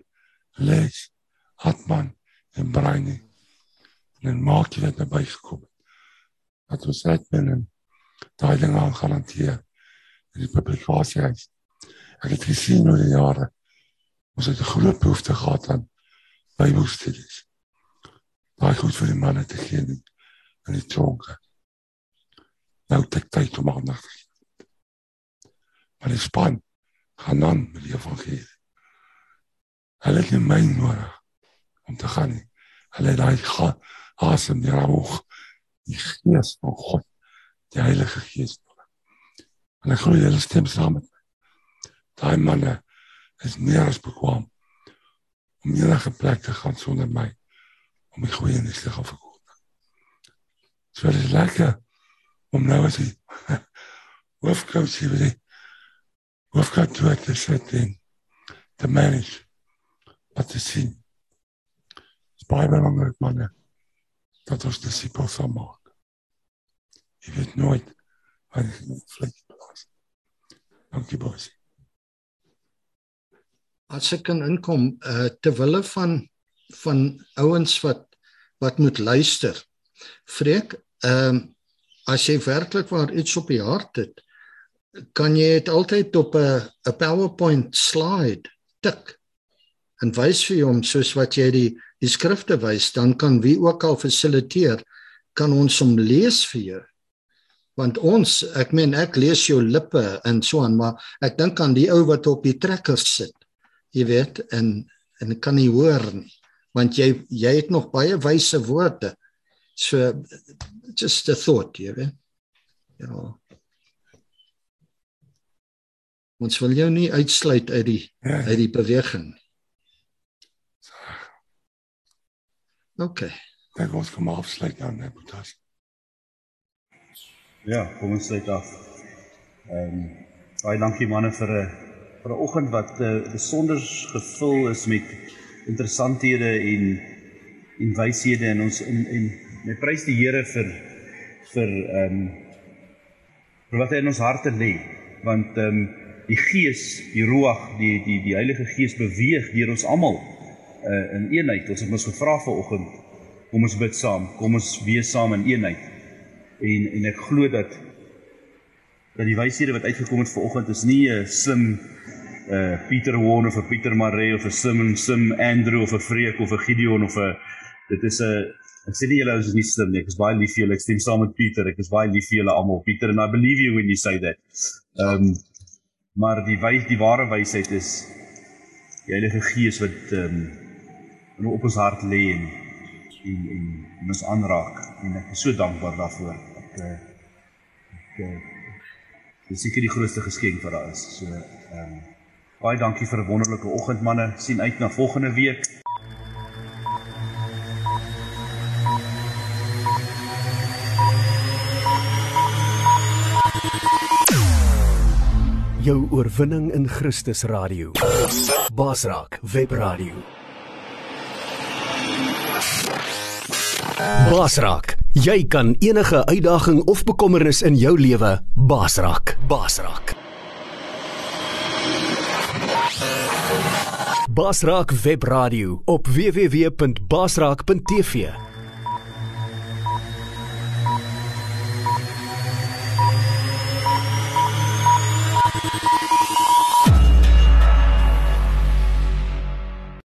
[0.50, 1.10] Les
[1.54, 2.16] Hartman
[2.52, 3.22] en Brainy.
[4.20, 5.74] En maak jy dit naby gekom het.
[6.66, 7.66] Dat ons net binne
[8.36, 9.64] daai ding aan garandeer
[10.32, 11.48] publikasie is.
[12.22, 13.50] Ek het gesien oor die jare
[14.34, 15.90] ons het 'n groot behoefte gehad aan
[16.56, 17.43] Bybelstudies.
[18.60, 21.36] Daai goed vir die manne te gee in die tronke.
[22.92, 24.68] Nou het tyd om aandag te gee.
[25.98, 26.62] Maar die span
[27.16, 28.46] gaan dan met die evangelie.
[30.04, 31.20] Hulle het nie my nodig
[31.88, 32.44] om te gaan nie.
[32.96, 33.72] Hulle het daai
[34.14, 35.20] asem die raag
[35.84, 37.04] die gees van God,
[37.74, 38.88] die Heilige Gees nodig.
[39.84, 41.22] En ek glo julle stem saam met my.
[42.20, 42.74] Daai manne
[43.44, 44.46] is meer as bekwam
[45.64, 47.26] om enige plek te gaan sonder my
[48.14, 49.60] om die goeie nuus te gaan verkondig.
[50.94, 51.74] So dit is lekker
[52.54, 53.10] om nou as die
[54.44, 55.32] hoofcoach hier by die
[56.54, 57.96] hoofcoach te sit en
[58.78, 59.42] te manage
[60.34, 60.92] wat te sien.
[62.38, 63.50] Is baie belangrijk, manne,
[64.46, 65.94] dat ons disciples sal maak.
[67.24, 67.94] Je weet nooit
[68.54, 69.86] in het vlekje plaats.
[70.90, 71.48] Dankie, boys.
[73.90, 76.20] As ek kan inkom, uh terwille van
[76.84, 78.06] van ouens wat
[78.58, 79.56] wat moet luister.
[80.24, 80.74] Freek,
[81.04, 81.42] ehm uh,
[82.04, 84.20] as jy werklik waar iets op die hart het,
[85.16, 88.48] kan jy dit altyd op 'n 'n PowerPoint slide
[88.80, 89.18] tik
[90.02, 91.70] en wys vir hom soos wat jy die
[92.00, 94.82] die skrifte wys, dan kan wie ook al fasiliteer
[95.32, 96.82] kan ons hom lees vir jou.
[97.80, 101.74] Want ons, ek meen ek lees jou lippe en so aan, maar ek dink aan
[101.74, 103.34] die ou wat op die trekker sit.
[103.94, 104.86] Jy weet en
[105.22, 106.32] en kan nie hoor nie,
[106.74, 109.14] want jy jy het nog baie wyse woorde.
[109.74, 110.22] So
[110.94, 112.14] just a thought, jy weet.
[113.02, 113.30] Ja.
[116.42, 119.32] Ons wil jou nie uitsluit uit die uit die beweging.
[123.02, 123.26] OK.
[123.82, 125.56] Ek ons kom afsluit dan, hè, Boetas.
[127.66, 128.68] Ja, kom ons sluit af.
[129.70, 130.04] Ehm um,
[130.64, 131.64] baie dankie manne vir 'n
[132.22, 133.80] vir 'n oggend wat uh, besonder
[134.12, 135.08] gevul is met
[135.66, 136.86] interessanthede en
[137.78, 139.30] en wyshede en ons en en
[139.64, 140.72] my prys die Here vir
[141.54, 142.24] vir ehm um,
[143.70, 144.74] vir wat hy in ons harte lê
[145.24, 145.84] want ehm um,
[146.28, 151.28] die gees, die ruach, die die die Heilige Gees beweeg deur ons almal uh, in
[151.34, 151.68] eenheid.
[151.72, 152.94] Ons het ons gevra vanoggend,
[153.50, 155.90] kom ons bid saam, kom ons wees saam in eenheid.
[156.64, 157.74] En en ek glo dat
[159.14, 161.78] dat die wyshede wat uitgekom het vanoggend is nie 'n slim
[162.50, 166.40] uh Pieter Warne of 'n Pieter Maree of 'n Sim Sim Andrew of 'n Freek
[166.40, 167.36] of 'n Gideon of 'n
[167.88, 168.52] dit is 'n
[168.88, 170.00] ek sê nie julle is nie slim nie.
[170.00, 170.74] Ek is baie lief vir julle.
[170.74, 171.68] Ek stem saam met Pieter.
[171.68, 172.82] Ek is baie lief vir julle almal.
[172.84, 174.36] Pieter and I believe you when you say that.
[174.98, 175.34] Um
[176.14, 178.06] maar die wys die ware wysheid is
[179.06, 180.36] die Heilige Gees wat ehm
[181.38, 182.44] um, op ons hart lê en
[183.24, 183.66] en en,
[184.00, 186.36] en ons aanraak en ek is so dankbaar daarvoor.
[186.60, 191.02] Ek ek, ek dis seker die grootste geskenk wat daar is.
[191.18, 192.13] So ehm um,
[192.64, 194.32] baie dankie vir 'n wonderlike oggend manne.
[194.36, 195.82] sien uit na volgende week.
[205.80, 207.92] Jou oorwinning in Christus radio.
[208.74, 210.14] Basraak web radio.
[214.30, 219.36] Basraak, Jy kan enige uitdaging of bekommernis in jou lewe baasraak.
[219.46, 220.23] Baasraak.
[224.30, 228.28] Basraak Webradio op www.basraak.tv